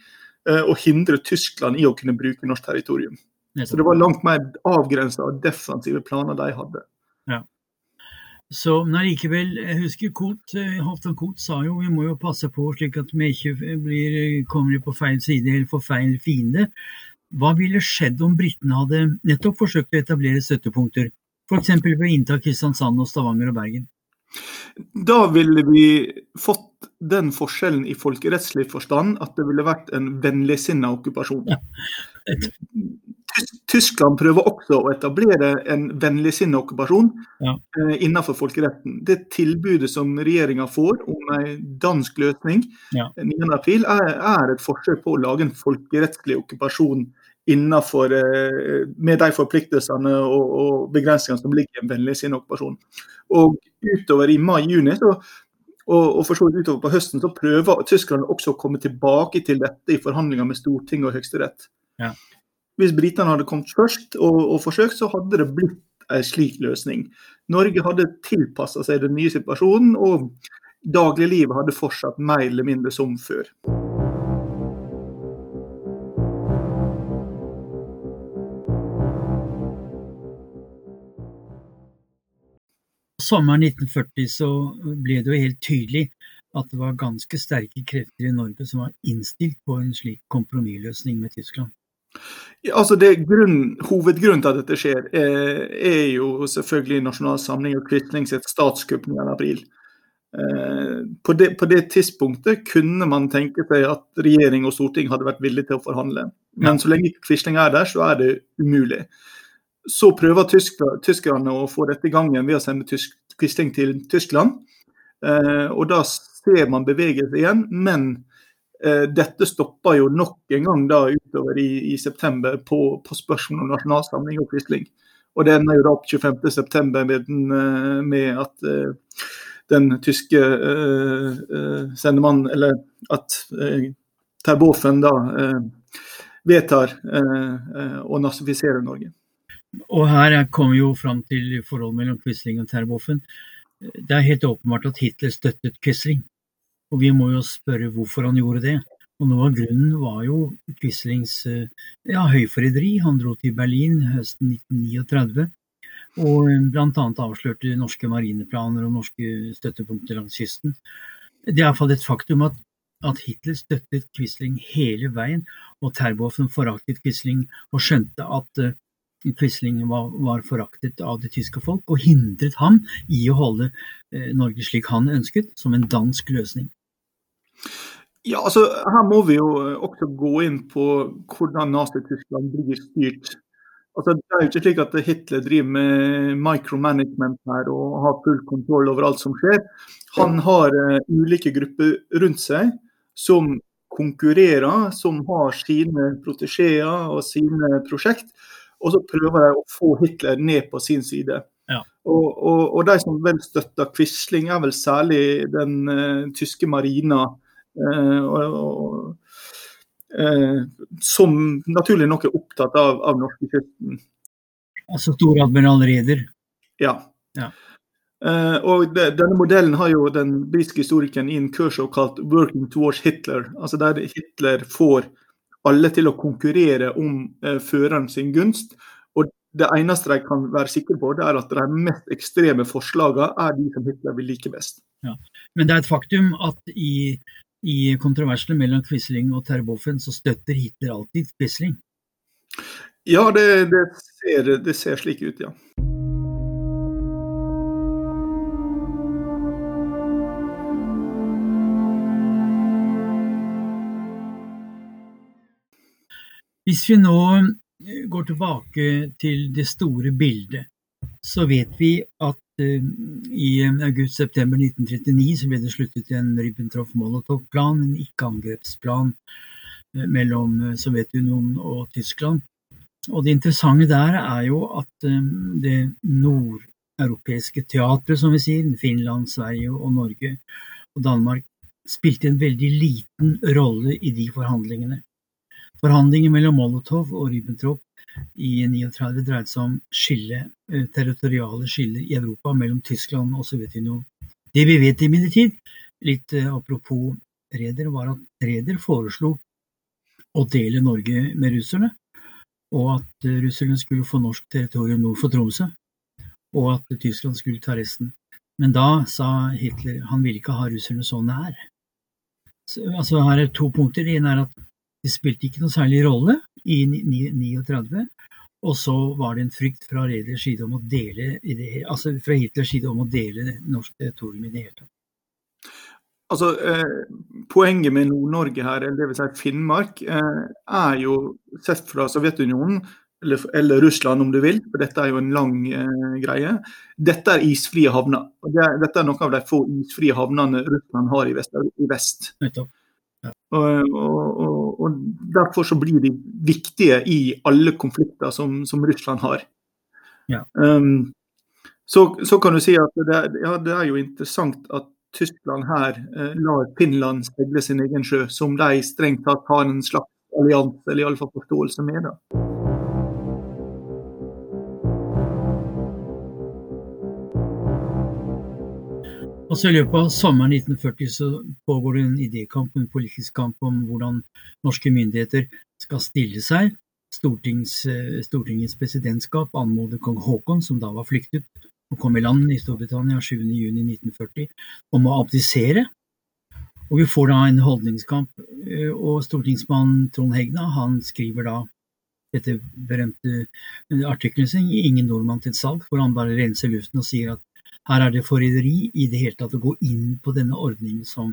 eh, 0.48 0.62
og 0.62 0.76
hindre 0.82 1.18
Tyskland 1.24 1.80
i 1.80 1.86
å 1.88 1.94
kunne 1.96 2.16
bruke 2.18 2.48
norsk 2.48 2.68
territorium. 2.68 3.16
Så 3.64 3.78
det 3.78 3.86
var 3.86 3.96
langt 3.96 4.24
mer 4.26 4.42
avgrensa 4.68 5.24
og 5.24 5.40
defensive 5.44 6.02
planer 6.04 6.36
de 6.36 6.50
hadde. 6.52 6.82
Ja. 7.30 7.40
Så, 8.52 8.76
men 8.86 9.00
allikevel, 9.00 9.56
jeg 9.58 9.78
husker 9.80 10.12
Kot, 10.14 10.54
eh, 10.54 10.76
Halvdan 10.78 11.16
Koht 11.18 11.40
sa 11.42 11.62
jo 11.64 11.80
vi 11.80 11.90
må 11.90 12.04
jo 12.06 12.18
passe 12.20 12.46
på 12.52 12.68
slik 12.76 12.98
at 13.00 13.10
vi 13.10 13.32
ikke 13.32 13.56
blir, 13.82 14.44
kommer 14.50 14.78
på 14.84 14.94
feil 14.94 15.18
side 15.24 15.50
eller 15.50 15.66
får 15.70 15.82
feil 15.88 16.12
fiende. 16.22 16.68
Hva 17.34 17.56
ville 17.58 17.82
skjedd 17.82 18.22
om 18.22 18.36
britene 18.38 18.78
hadde 18.84 19.02
nettopp 19.26 19.58
forsøkt 19.64 19.96
å 19.96 19.98
etablere 19.98 20.44
støttepunkter, 20.44 21.10
f.eks. 21.50 21.72
ved 21.82 22.04
å 22.04 22.12
innta 22.12 22.38
Kristiansand 22.42 23.02
og 23.02 23.10
Stavanger 23.10 23.50
og 23.50 23.58
Bergen? 23.58 23.88
Da 24.94 25.24
ville 25.32 25.64
vi 25.66 25.86
fått 26.38 26.90
den 27.00 27.32
forskjellen 27.34 27.86
i 27.88 27.96
folkerettslig 27.98 28.68
forstand 28.70 29.18
at 29.24 29.34
det 29.34 29.46
ville 29.48 29.64
vært 29.66 29.90
en 29.96 30.20
vennligsinna 30.22 30.92
okkupasjon. 30.94 31.48
Ja. 31.50 31.58
Tyskland 33.68 34.16
prøver 34.20 34.46
også 34.48 34.78
å 34.78 34.90
etablere 34.92 35.50
en 35.72 35.88
vennligsinnet 36.00 36.56
okkupasjon 36.58 37.10
ja. 37.44 37.52
eh, 37.80 37.92
innenfor 38.06 38.36
folkeretten. 38.38 39.00
Det 39.06 39.18
tilbudet 39.34 39.90
som 39.92 40.14
regjeringa 40.16 40.68
får 40.70 41.02
om 41.10 41.32
en 41.36 41.50
dansk 41.82 42.18
løsning 42.22 42.64
ja. 42.96 43.10
9.4, 43.18 43.82
er, 43.82 44.14
er 44.16 44.54
et 44.54 44.64
forsøk 44.64 45.04
på 45.04 45.16
å 45.16 45.22
lage 45.26 45.46
en 45.46 45.54
folkerettslig 45.56 46.38
okkupasjon 46.40 47.04
innenfor, 47.52 48.14
eh, 48.16 48.86
med 48.96 49.20
de 49.22 49.30
forpliktelsene 49.36 50.14
og, 50.24 50.54
og 50.62 50.88
begrensningene 50.96 51.42
som 51.42 51.54
ligger 51.54 51.76
i 51.76 51.84
en 51.84 51.92
vennligsinnet 51.92 52.40
okkupasjon. 52.40 52.78
Og 53.36 53.58
utover 53.84 54.32
i 54.32 54.40
mai-juni 54.40 54.96
og, 55.06 55.22
og 55.86 56.22
for 56.26 56.34
så 56.38 56.48
vidt 56.48 56.64
utover 56.64 56.82
på 56.82 56.90
høsten 56.96 57.22
så 57.22 57.30
prøver 57.34 57.84
Tyskland 57.86 58.26
også 58.26 58.54
å 58.54 58.58
komme 58.58 58.80
tilbake 58.82 59.44
til 59.46 59.60
dette 59.62 59.94
i 59.94 60.02
forhandlinger 60.02 60.48
med 60.48 60.58
Stortinget 60.58 61.12
og 61.12 61.18
Høyesterett. 61.18 61.68
Ja. 62.02 62.12
Hvis 62.76 62.92
britene 62.96 63.32
hadde 63.32 63.46
kommet 63.48 63.72
først 63.76 64.18
og, 64.20 64.36
og, 64.42 64.60
forsøkt, 64.64 64.98
så 64.98 65.08
hadde 65.12 65.40
det 65.40 65.48
blitt 65.56 65.80
en 66.12 66.26
slik 66.26 66.60
løsning. 66.60 67.06
Norge 67.48 67.82
hadde 67.82 68.10
tilpassa 68.26 68.84
seg 68.86 69.00
den 69.02 69.16
nye 69.16 69.32
situasjonen, 69.32 69.96
og 69.96 70.30
dagliglivet 70.86 71.56
hadde 71.56 71.74
fortsatt 71.74 72.20
mer 72.20 72.44
eller 72.46 72.68
mindre 72.68 72.92
som 72.94 73.16
før. 73.18 73.48
sommeren 83.26 83.64
1940 83.66 84.28
så 84.30 84.48
ble 85.02 85.22
det 85.24 85.32
jo 85.32 85.40
helt 85.40 85.62
tydelig 85.64 86.04
at 86.56 86.68
det 86.70 86.78
var 86.80 86.98
ganske 87.00 87.40
sterke 87.40 87.82
krefter 87.88 88.28
i 88.28 88.34
Norge 88.34 88.66
som 88.68 88.84
var 88.84 88.94
innstilt 89.10 89.58
på 89.66 89.80
en 89.80 89.92
slik 89.96 90.22
kompromissløsning 90.32 91.18
med 91.20 91.34
Tyskland. 91.34 91.72
Altså 92.74 92.96
grunn, 92.98 93.76
Hovedgrunnen 93.86 94.42
til 94.42 94.50
at 94.50 94.56
dette 94.58 94.78
skjer, 94.80 95.04
er, 95.12 95.34
eh, 95.76 95.90
er 95.90 96.06
jo 96.16 96.46
selvfølgelig 96.50 97.04
Nasjonal 97.04 97.38
Samling 97.38 97.76
og 97.78 97.86
Quisling 97.88 98.26
sitt 98.26 98.48
statskupp 98.50 99.06
9. 99.06 99.28
april. 99.30 99.60
Eh, 100.36 101.04
på 101.22 101.32
det, 101.32 101.58
på 101.58 101.66
det, 101.66 101.90
tidspunktet 101.90 102.64
kunne 102.68 103.06
man 103.08 103.28
tenke 103.32 103.64
seg 103.70 103.86
at 103.88 104.04
regjering 104.18 104.66
og 104.66 104.74
storting 104.74 105.08
hadde 105.08 105.28
vært 105.28 105.40
villige 105.40 105.70
til 105.70 105.78
å 105.78 105.84
forhandle. 105.84 106.30
Men 106.56 106.80
så 106.82 106.90
lenge 106.90 107.14
Quisling 107.24 107.56
er 107.56 107.70
der, 107.70 107.88
så 107.88 108.02
er 108.10 108.18
det 108.20 108.32
umulig. 108.58 109.06
Så 109.86 110.10
prøver 110.18 110.50
tyskerne 110.50 111.54
å 111.54 111.68
få 111.70 111.86
dette 111.86 112.08
i 112.08 112.12
gang 112.12 112.32
igjen 112.32 112.48
ved 112.48 112.58
å 112.58 112.64
sende 112.64 112.88
tysk, 112.88 113.14
Quisling 113.38 113.72
til 113.76 114.00
Tyskland. 114.10 114.58
Eh, 115.24 115.68
og 115.70 115.88
da 115.92 116.02
ser 116.04 116.68
man 116.72 116.86
bevegelse 116.88 117.36
igjen, 117.36 117.66
men 117.70 118.24
dette 119.08 119.46
stopper 119.48 119.94
jo 119.96 120.08
nok 120.12 120.52
en 120.52 120.66
gang 120.68 120.82
da 120.90 120.98
utover 121.08 121.56
i, 121.58 121.94
i 121.94 121.98
september 121.98 122.58
på, 122.60 122.78
på 123.00 123.16
spørsmål 123.16 123.62
om 123.64 123.70
nasjonalsamling 123.72 124.40
og 124.42 124.50
Quisling. 124.50 124.84
Og 125.36 125.44
det 125.44 125.58
ender 125.58 125.76
jo 125.76 125.84
da 125.84 125.92
opp 125.92 126.06
25.9 126.08 127.04
med, 127.04 127.28
eh, 127.28 128.00
med 128.04 128.40
at 128.40 128.64
eh, 128.64 129.24
den 129.68 129.88
tyske 129.98 130.38
uh, 130.38 131.32
uh, 131.34 131.94
sendemannen, 131.98 132.46
eller 132.54 132.76
at 133.10 133.34
uh, 133.50 133.88
Terboven 134.46 135.00
da 135.02 135.10
vedtar 136.46 136.92
å 138.06 138.20
nazifisere 138.22 138.78
Norge. 138.78 139.08
Og 139.90 140.04
her 140.06 140.36
kommer 140.54 140.76
jo 140.78 140.92
fram 140.94 141.24
til 141.26 141.64
forholdet 141.66 141.98
mellom 141.98 142.20
Quisling 142.22 142.60
og 142.62 142.68
Terboven. 142.70 143.18
Det 143.82 144.14
er 144.14 144.22
helt 144.28 144.46
åpenbart 144.46 144.86
at 144.92 145.02
Hitler 145.02 145.34
støttet 145.34 145.80
Quisling, 145.82 146.22
og 146.92 147.02
vi 147.02 147.10
må 147.14 147.32
jo 147.32 147.42
spørre 147.44 147.90
hvorfor 147.94 148.28
han 148.28 148.38
gjorde 148.40 148.64
det. 148.64 148.76
Og 149.16 149.30
Noe 149.30 149.48
av 149.48 149.54
grunnen 149.56 149.94
var 150.00 150.24
jo 150.26 150.40
Quislings 150.80 151.38
eh, 151.48 151.68
ja, 152.04 152.26
høyforræderi. 152.28 152.98
Han 153.04 153.16
dro 153.20 153.32
til 153.40 153.54
Berlin 153.56 154.02
høsten 154.12 154.52
1939 154.52 155.48
og 156.16 156.48
bl.a. 156.72 157.06
avslørte 157.24 157.74
norske 157.76 158.08
marineplaner 158.08 158.86
og 158.86 158.94
norske 158.94 159.52
støttepunkter 159.56 160.16
langs 160.16 160.38
kysten. 160.40 160.76
Det 161.44 161.60
er 161.60 161.66
iallfall 161.66 161.92
et 161.92 162.04
faktum 162.04 162.44
at, 162.46 162.56
at, 163.04 163.20
Hitler 163.26 163.56
støttet 163.58 164.08
Quisling 164.16 164.56
hele 164.72 165.10
veien, 165.12 165.44
og 165.84 165.92
Terboven 165.94 166.48
foraktet 166.52 167.02
Quisling 167.02 167.44
og 167.70 167.84
skjønte 167.84 168.24
at 168.24 168.62
uh, 168.64 168.72
Quisling 169.24 169.80
var, 169.88 170.10
var, 170.22 170.42
foraktet 170.46 171.00
av 171.00 171.20
det 171.22 171.32
tyske 171.34 171.62
folk, 171.64 171.82
og 171.90 172.02
hindret 172.02 172.56
ham 172.60 172.82
i 173.08 173.24
å 173.30 173.36
holde 173.38 173.70
eh, 174.12 174.32
Norge 174.36 174.64
slik 174.66 174.90
han 174.92 175.08
ønsket, 175.12 175.54
som 175.58 175.74
en 175.74 175.88
dansk 175.90 176.30
løsning. 176.34 176.68
Ja, 178.26 178.42
altså 178.42 178.64
Her 178.66 179.04
må 179.06 179.22
vi 179.26 179.38
jo 179.38 179.48
eh, 179.62 179.74
også 179.86 180.08
gå 180.18 180.32
inn 180.46 180.62
på 180.70 180.86
hvordan 181.32 181.74
Nazi-Tyskland 181.74 182.54
blir 182.54 182.80
styrt. 182.80 183.36
Altså, 183.96 184.12
det 184.12 184.34
er 184.36 184.42
jo 184.42 184.50
ikke 184.50 184.62
slik 184.64 184.80
at 184.82 184.96
Hitler 185.06 185.44
driver 185.44 185.68
med 185.78 186.42
micromanagement 186.44 187.38
her 187.48 187.70
og 187.72 187.94
har 188.04 188.18
full 188.26 188.42
kontroll 188.50 188.90
over 188.92 189.06
alt 189.08 189.22
som 189.22 189.36
skjer. 189.40 189.62
Han 190.18 190.36
har 190.44 190.74
uh, 190.74 190.98
ulike 191.08 191.52
grupper 191.54 191.94
rundt 192.20 192.42
seg 192.42 192.74
som 193.16 193.54
konkurrerer, 193.96 194.90
som 194.92 195.22
har 195.30 195.56
sine 195.56 196.10
protesjeer 196.26 197.08
og 197.08 197.22
sine 197.24 197.80
prosjekt 197.88 198.28
og 198.84 198.92
så 198.92 199.02
prøver 199.08 199.44
de 199.46 199.52
å 199.56 199.66
få 199.72 199.94
Hitler 200.02 200.40
ned 200.40 200.68
på 200.72 200.80
sin 200.82 201.04
side. 201.04 201.40
Ja. 201.70 201.80
Og, 202.06 202.26
og, 202.26 202.62
og, 202.68 202.82
de 202.86 202.96
som 203.02 203.18
vel 203.24 203.38
støtter 203.42 203.90
Quisling, 203.96 204.50
er 204.52 204.62
vel 204.62 204.74
særlig 204.76 205.48
den 205.54 205.78
uh, 205.90 206.26
tyske 206.36 206.68
marina. 206.70 207.24
Uh, 207.76 209.12
uh, 210.16 210.60
som 211.04 211.34
naturlig 211.66 212.08
nok 212.08 212.28
er 212.28 212.36
opptatt 212.38 212.76
av, 212.78 213.02
av 213.04 213.18
norskekysten. 213.20 213.98
Altså 214.86 215.16
storadmiral 215.16 215.82
Reder? 215.82 216.22
Ja. 216.78 216.94
ja. 217.34 217.48
og 218.62 218.92
de, 218.94 219.08
denne 219.18 219.34
modellen 219.36 219.74
har 219.80 219.90
jo 219.90 220.06
den 220.14 220.36
britiske 220.52 220.84
historikeren 220.84 221.30
Ian 221.32 221.48
Kershaw 221.52 221.88
kalt 221.90 222.20
'working 222.22 222.68
towards 222.70 223.00
Hitler'. 223.02 223.48
Altså 223.58 223.80
der 223.82 223.98
Hitler 223.98 224.62
får 224.70 225.08
alle 225.66 225.90
til 225.94 226.10
å 226.10 226.16
konkurrere 226.18 226.92
om 226.98 227.24
eh, 227.44 227.58
føreren 227.62 228.08
sin 228.12 228.32
gunst. 228.34 228.76
Og 229.16 229.30
det 229.56 229.68
eneste 229.76 230.12
de 230.12 230.20
kan 230.26 230.46
være 230.52 230.72
sikre 230.72 230.98
på, 231.00 231.14
det 231.18 231.26
er 231.26 231.40
at 231.40 231.52
de 231.52 231.66
mest 231.88 232.12
ekstreme 232.12 232.66
forslagene 232.68 233.32
er 233.46 233.56
de 233.58 233.70
som 233.74 233.88
Hitler 233.88 234.16
vil 234.18 234.30
like 234.32 234.52
best. 234.52 234.82
Ja. 235.06 235.16
Men 235.56 235.68
det 235.68 235.76
er 235.76 235.84
et 235.84 235.90
faktum 235.90 236.32
at 236.44 236.74
i, 236.74 237.16
i 237.66 237.78
kontroversene 238.02 238.58
mellom 238.58 238.84
Quisling 238.86 239.32
og 239.34 239.46
Terboven, 239.48 240.00
så 240.02 240.14
støtter 240.14 240.58
Hitler 240.58 240.96
alltid 240.96 241.32
Quisling. 241.36 241.76
Ja, 243.06 243.28
det, 243.30 243.46
det, 243.70 243.84
ser, 244.22 244.56
det 244.64 244.74
ser 244.74 244.98
slik 244.98 245.22
ut, 245.22 245.44
ja. 245.44 245.52
Hvis 256.66 256.82
vi 256.90 256.96
nå 256.98 257.18
eh, 257.38 258.06
går 258.10 258.24
tilbake 258.26 258.86
til 259.22 259.52
det 259.54 259.68
store 259.70 260.10
bildet, 260.10 260.66
så 261.22 261.44
vet 261.46 261.76
vi 261.78 262.00
at 262.02 262.62
uh, 262.62 262.88
i 263.30 263.50
august-september 263.66 264.58
1939 264.58 265.36
så 265.38 265.50
ble 265.50 265.60
det 265.62 265.70
sluttet 265.74 266.10
en 266.14 266.32
Ribbentrop-Molotov-plan, 266.38 267.82
en 267.82 267.96
ikke-angrepsplan 268.02 269.12
mellom 270.10 270.76
Sovjetunionen 270.78 271.56
og 271.58 271.88
Tyskland. 271.94 272.42
Og 273.12 273.24
Det 273.24 273.36
interessante 273.36 273.86
der 273.90 274.18
er 274.18 274.42
jo 274.48 274.60
at 274.78 275.06
det 275.62 275.94
nordeuropeiske 276.02 277.62
teatret, 277.70 278.18
som 278.18 278.34
vi 278.34 278.42
sier, 278.42 278.70
Finland, 278.80 279.30
Sverige 279.30 279.72
og 279.72 279.94
Norge 279.94 280.36
og 280.96 281.04
Danmark, 281.06 281.44
spilte 281.86 282.28
en 282.28 282.40
veldig 282.40 282.70
liten 282.80 283.36
rolle 283.56 283.94
i 283.96 284.10
de 284.10 284.26
forhandlingene. 284.34 285.02
Forhandlinger 285.86 286.32
mellom 286.34 286.56
Molotov 286.58 287.12
og 287.14 287.28
Ribbentrop 287.30 287.78
i 288.34 288.64
1939 288.64 289.22
dreide 289.28 289.50
seg 289.50 289.60
om 289.62 289.74
skille, 289.94 290.38
eh, 290.72 290.88
territoriale 290.90 291.68
skiller 291.70 292.02
i 292.02 292.16
Europa 292.16 292.54
mellom 292.56 292.80
Tyskland 292.82 293.36
og 293.36 293.46
Sovjetunionen. 293.46 294.02
Det 294.50 294.64
vi 294.66 294.78
vet 294.82 295.04
imidlertid, 295.06 295.54
litt 296.02 296.34
eh, 296.34 296.48
apropos 296.50 297.14
Reder, 297.54 297.92
var 297.94 298.10
at 298.16 298.42
Reder 298.42 298.80
foreslo 298.82 299.36
å 300.34 300.46
dele 300.50 300.82
Norge 300.82 301.22
med 301.36 301.54
russerne, 301.54 301.92
og 302.74 302.96
at 302.96 303.30
eh, 303.30 303.38
russerne 303.46 303.78
skulle 303.78 304.08
få 304.10 304.18
norsk 304.24 304.48
territorium 304.50 305.06
nord 305.06 305.22
for 305.22 305.30
Tromsø, 305.30 305.70
og 306.56 306.70
at 306.74 306.98
Tyskland 306.98 307.38
skulle 307.38 307.62
ta 307.62 307.78
resten. 307.78 308.10
Men 308.58 308.74
da 308.74 309.04
sa 309.06 309.52
Hitler 309.54 310.02
han 310.10 310.26
ville 310.26 310.42
ikke 310.42 310.56
ha 310.56 310.66
russerne 310.72 311.06
så 311.06 311.22
nær. 311.22 311.54
Så, 312.66 312.88
altså 312.90 313.22
Her 313.22 313.44
er 313.44 313.52
to 313.54 313.70
punkter. 313.70 314.02
Det 314.02 314.16
ene 314.18 314.32
er 314.32 314.48
at 314.48 314.65
det 315.06 315.12
spilte 315.14 315.48
ikke 315.48 315.62
noe 315.62 315.72
særlig 315.72 316.02
rolle 316.06 316.40
i 316.66 316.82
1939. 316.90 318.06
Og 318.66 318.74
så 318.74 318.94
var 319.18 319.36
det 319.36 319.46
en 319.46 319.54
frykt 319.54 319.86
fra 319.86 320.06
Hitlers 320.10 320.42
side 320.42 320.64
om 320.66 320.76
å 320.78 320.82
dele 320.82 321.36
altså 321.86 322.16
fra 322.24 322.38
Hitlers 322.40 322.72
side 322.72 322.88
om 322.90 323.04
å 323.04 323.10
dele 323.10 323.60
norsk 323.62 323.94
territorium 323.94 324.48
i 324.48 324.52
det 324.52 324.64
hele 324.64 324.76
tatt. 324.80 324.92
Altså, 326.34 326.48
eh, 326.58 326.84
Poenget 327.52 327.92
med 327.94 328.08
Nord-Norge 328.10 328.62
her, 328.66 328.82
eller 328.82 328.96
det 328.98 329.06
vil 329.12 329.18
si 329.18 329.26
Finnmark, 329.38 330.02
eh, 330.02 330.40
er 330.66 330.96
jo 330.98 331.36
sett 331.62 331.86
fra 331.86 332.08
Sovjetunionen, 332.10 332.80
eller, 333.22 333.44
eller, 333.56 333.80
Russland 333.80 334.22
om 334.22 334.32
du 334.32 334.40
vil, 334.42 334.58
for 334.70 334.82
dette 334.82 335.00
er 335.00 335.12
jo 335.12 335.20
en 335.20 335.30
lang 335.32 335.54
eh, 335.70 336.16
greie. 336.24 336.56
Dette 336.98 337.36
er 337.36 337.46
isfrie 337.46 337.92
havner. 337.94 338.26
og 338.42 338.52
det, 338.52 338.66
Dette 338.82 339.00
er 339.00 339.06
noen 339.06 339.22
av 339.28 339.36
de 339.36 339.40
få 339.46 339.62
isfrie 339.84 340.16
havnene 340.16 340.64
Russland 340.66 341.14
har 341.14 341.30
i 341.30 341.36
vest. 341.38 341.54
I 341.54 341.88
vest. 341.90 342.32
Ja. 342.42 342.66
Og, 343.54 343.94
og, 343.94 344.40
og, 344.42 344.55
Derfor 345.34 345.64
så 345.64 345.78
blir 345.78 346.00
de 346.00 346.12
viktige 346.46 347.02
i 347.06 347.18
alle 347.44 347.76
konflikter 347.78 348.30
som, 348.30 348.64
som 348.66 348.84
Russland 348.86 349.20
har. 349.20 349.44
Ja. 350.26 350.42
Um, 350.54 351.12
så, 351.86 352.16
så, 352.26 352.38
kan 352.42 352.54
du 352.54 352.60
si 352.60 352.74
at 352.74 352.98
det, 353.06 353.20
ja, 353.44 353.56
det, 353.62 353.72
er 353.72 353.84
jo 353.86 354.00
interessant 354.00 354.66
at 354.74 354.88
Tyskland 355.16 355.68
her 355.70 355.94
eh, 356.16 356.34
lar 356.34 356.66
Finland 356.78 357.28
seile 357.28 357.62
sin 357.62 357.80
egen 357.80 358.04
sjø, 358.04 358.26
som 358.28 358.58
de 358.58 358.82
strengt 358.84 359.24
tatt 359.24 359.46
har 359.48 359.64
en 359.64 359.78
slags 359.86 360.10
allianse, 360.36 360.82
eller 360.90 361.06
iallfall 361.06 361.32
forståelse 361.38 361.86
med. 361.86 362.10
Det. 369.56 369.62
Også 369.62 369.70
I 369.70 369.76
løpet 369.78 369.96
av 369.96 370.08
sommeren 370.12 370.52
1940 370.52 371.08
så 371.08 371.26
pågår 371.66 371.94
det 371.94 372.02
en 372.02 372.18
idékamp, 372.18 372.74
en 372.76 372.88
politisk 372.88 373.34
kamp 373.34 373.56
om 373.64 373.86
hvordan 373.88 374.22
norske 374.64 374.90
myndigheter 374.90 375.46
skal 375.80 376.00
stille 376.00 376.42
seg. 376.42 376.74
Stortings, 377.14 377.86
eh, 377.86 378.20
Stortingets 378.22 378.76
presidentskap 378.76 379.48
anmoder 379.54 379.98
kong 379.98 380.18
Haakon, 380.20 380.60
som 380.62 380.78
da 380.78 380.90
var 380.92 381.04
flyktet 381.04 381.44
og 381.90 381.98
kom 381.98 382.16
i 382.16 382.20
land 382.20 382.50
i 382.50 382.58
Storbritannia 382.58 383.16
7.6.1940, 383.22 384.48
om 384.92 385.06
å 385.06 385.22
abdisere. 385.22 385.86
Og 386.90 386.98
Vi 386.98 387.06
får 387.06 387.28
da 387.28 387.46
en 387.46 387.58
holdningskamp, 387.58 388.28
eh, 388.66 388.92
og 388.92 389.24
stortingsmann 389.24 390.12
Trond 390.12 390.34
Hegna 390.34 390.68
han 390.74 391.00
skriver 391.00 391.44
da 391.44 391.62
dette 392.34 392.60
berømte 392.76 393.46
artikkelen 394.04 394.48
sin 394.48 394.68
'Ingen 394.68 395.06
nordmann 395.06 395.40
til 395.40 395.52
salg', 395.52 395.86
hvor 395.88 396.00
han 396.02 396.12
bare 396.12 396.36
renser 396.36 396.68
luften 396.68 396.98
og 396.98 397.04
sier 397.04 397.32
at 397.32 397.40
her 397.86 398.02
er 398.02 398.10
det 398.14 398.24
forræderi 398.26 398.90
i 398.94 399.06
det 399.10 399.20
hele 399.20 399.38
tatt 399.38 399.54
å 399.54 399.62
gå 399.62 399.76
inn 399.86 400.16
på 400.22 400.34
denne 400.34 400.58
ordningen 400.58 401.04
som 401.06 401.32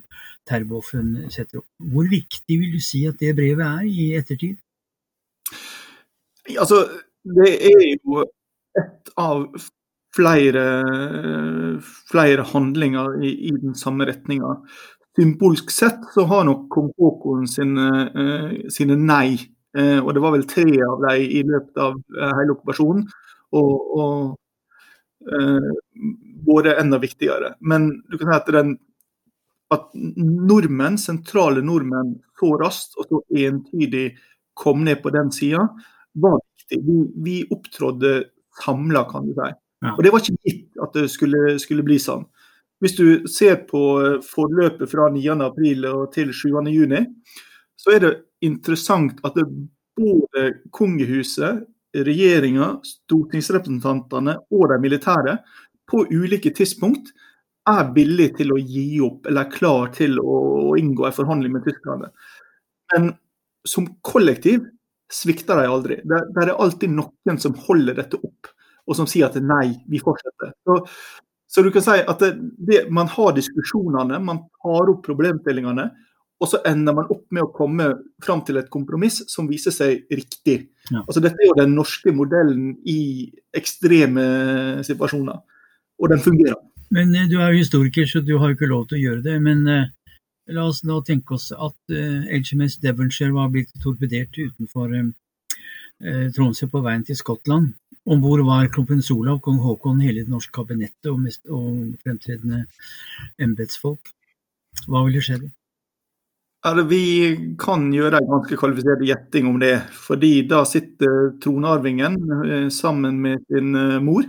Terboven 0.50 1.15
setter 1.33 1.63
opp. 1.63 1.69
Hvor 1.93 2.10
viktig 2.10 2.60
vil 2.62 2.75
du 2.75 2.81
si 2.83 3.05
at 3.10 3.17
det 3.22 3.33
brevet 3.38 3.65
er 3.65 3.88
i 3.89 4.10
ettertid? 4.19 4.60
Altså, 6.60 6.83
det 7.24 7.53
er 7.72 7.86
jo 7.95 8.25
et 8.77 9.13
av 9.17 9.48
flere, 10.13 10.65
flere 12.12 12.45
handlinger 12.51 13.17
i, 13.24 13.31
i, 13.50 13.53
den 13.57 13.74
samme 13.77 14.05
retninga 14.10 14.60
symbolsk 15.17 15.72
sett 15.74 16.05
så 16.13 16.25
har 16.29 16.45
nok 16.48 16.67
kong 16.74 16.89
Haakon 16.98 17.48
sine, 17.50 17.89
sine 18.74 18.98
nei, 18.98 19.38
og 19.74 20.10
det 20.13 20.24
var 20.24 20.33
vel 20.36 20.45
tre 20.50 20.65
av 20.86 21.03
dem 21.05 21.25
i 21.38 21.43
løpet 21.45 21.81
av 21.81 22.00
hele 22.39 22.55
okkupasjonen, 22.55 23.05
og, 23.53 23.74
og 23.93 24.15
vært 25.24 26.80
enda 26.80 27.00
viktigere. 27.01 27.53
Men 27.62 27.89
du 28.12 28.18
kan 28.18 28.32
si 28.32 28.39
at 28.39 28.51
den 28.56 28.75
at 29.74 29.89
nordmenn, 29.94 31.00
sentrale 31.01 31.63
nordmenn 31.65 32.15
så 32.39 32.51
raskt 32.62 32.98
og 33.00 33.10
så 33.10 33.22
entydig 33.46 34.12
kom 34.60 34.84
ned 34.86 35.01
på 35.01 35.13
den 35.15 35.32
sida, 35.34 35.65
var 36.13 36.39
viktig. 36.42 36.80
Vi, 36.86 36.98
vi 37.25 37.36
opptrådde 37.53 38.13
samla, 38.62 39.06
kan 39.10 39.27
du 39.27 39.34
si. 39.34 39.50
Ja. 39.84 39.96
Og 39.96 40.03
det 40.06 40.13
var 40.13 40.24
ikke 40.24 40.51
gitt 40.51 40.84
at 40.84 40.94
det 40.96 41.08
skulle, 41.12 41.58
skulle, 41.60 41.86
bli 41.86 41.98
sånn. 42.00 42.27
Hvis 42.84 42.96
du 43.00 43.27
ser 43.32 43.63
på 43.68 43.82
forløpet 44.27 44.92
fra 44.92 45.10
9.4 45.12 45.96
til 46.13 46.34
7.6, 46.36 47.10
så 47.80 47.96
er 47.96 48.03
det 48.03 48.13
interessant 48.44 49.20
at 49.25 49.36
det 49.39 49.48
både 49.98 50.46
kongehuset, 50.75 51.63
regjeringa, 51.94 52.78
stortingsrepresentantene 52.88 54.38
og 54.52 54.70
de 54.72 54.80
militære 54.82 55.38
på 55.90 56.06
ulike 56.10 56.54
tidspunkt 56.56 57.12
er 57.70 57.92
villig 57.96 58.34
til 58.40 58.54
å 58.54 58.60
gi 58.60 58.88
opp, 59.06 59.28
eller 59.30 59.46
er 59.46 59.54
klar 59.54 59.92
til 59.96 60.18
å, 60.20 60.40
inngå 60.80 61.06
en 61.06 61.16
forhandling 61.16 61.54
med 61.54 61.68
tyskerne. 61.68 62.10
Men 62.94 63.12
som 63.68 63.86
kollektiv 64.02 64.66
svikter 65.14 65.62
de 65.62 65.68
aldri. 65.70 66.00
Det, 66.04 66.20
det, 66.34 66.44
er 66.44 66.56
alltid 66.56 66.96
noen 66.96 67.40
som 67.40 67.54
holder 67.68 68.00
dette 68.00 68.18
opp, 68.18 68.50
og 68.90 68.98
som 68.98 69.08
sier 69.08 69.30
at 69.30 69.38
nei, 69.40 69.76
vi 69.88 70.02
fortsetter. 70.02 70.56
Så, 70.66 70.80
så 71.48 71.64
du 71.64 71.70
kan 71.72 71.86
si 71.86 72.00
at 72.02 72.24
det, 72.24 72.32
det, 72.58 72.82
man 72.92 73.12
har 73.14 73.36
diskusjonene, 73.38 74.20
man 74.20 74.42
tar 74.64 74.92
opp 74.92 75.06
problemstillingene, 75.06 75.92
og 76.44 76.50
så 76.52 76.60
ender 76.68 76.96
man 76.98 77.08
opp 77.08 77.24
med 77.32 77.46
å 77.46 77.52
komme 77.56 77.86
fram 78.24 78.42
til 78.44 78.60
et 78.60 78.68
kompromiss 78.72 79.22
som 79.32 79.48
viser 79.48 79.72
seg 79.72 80.04
riktig. 80.12 80.58
Ja. 80.90 81.06
Altså 81.06 81.24
Dette 81.24 81.40
er 81.40 81.54
jo 81.54 81.60
den 81.62 81.76
norske 81.78 82.12
modellen 82.12 82.74
i 82.84 83.32
ekstreme 83.56 84.26
situasjoner, 84.84 85.40
og 86.04 86.12
den 86.12 86.24
fungerer. 86.24 86.60
Men 86.94 87.16
eh, 87.16 87.30
du 87.32 87.40
er 87.40 87.54
jo 87.54 87.64
historiker, 87.64 88.10
så 88.10 88.20
du 88.22 88.36
har 88.38 88.52
jo 88.52 88.58
ikke 88.58 88.72
lov 88.72 88.90
til 88.90 89.00
å 89.00 89.04
gjøre 89.04 89.26
det. 89.26 89.38
Men 89.46 89.64
uh, 89.72 89.88
la 90.52 90.68
oss 90.68 90.84
nå 90.88 91.00
tenke 91.08 91.38
oss 91.38 91.50
at 91.56 91.96
eh, 91.96 92.28
HMS 92.36 92.82
Devonshire 92.84 93.34
var 93.36 93.54
blitt 93.54 93.72
torpedert 93.84 94.36
utenfor 94.36 94.92
uh, 95.00 96.28
Tromsø 96.36 96.68
på 96.68 96.84
veien 96.84 97.08
til 97.08 97.18
Skottland. 97.18 97.72
Om 98.04 98.20
bord 98.20 98.44
var 98.44 98.68
kronprins 98.68 99.08
Olav, 99.16 99.40
kong 99.46 99.62
Haakon, 99.64 100.04
hele 100.04 100.26
det 100.26 100.34
norske 100.34 100.52
kabinettet 100.52 101.08
og, 101.08 101.22
mest, 101.24 101.40
og 101.48 101.96
fremtredende 102.04 102.66
embetsfolk. 103.40 104.12
Hva 104.90 105.06
ville 105.08 105.24
skjedd? 105.24 105.48
Altså, 106.63 106.86
vi 106.88 107.03
kan 107.60 107.89
gjøre 107.91 108.22
en 108.22 108.29
ganske 108.29 108.55
kvalifisert 108.60 109.03
gjetting 109.03 109.50
om 109.50 109.58
det. 109.60 109.82
fordi 109.91 110.48
da 110.48 110.63
sitter 110.63 111.34
tronarvingen 111.43 112.15
sammen 112.72 113.20
med 113.20 113.43
sin 113.51 113.75
mor 114.05 114.24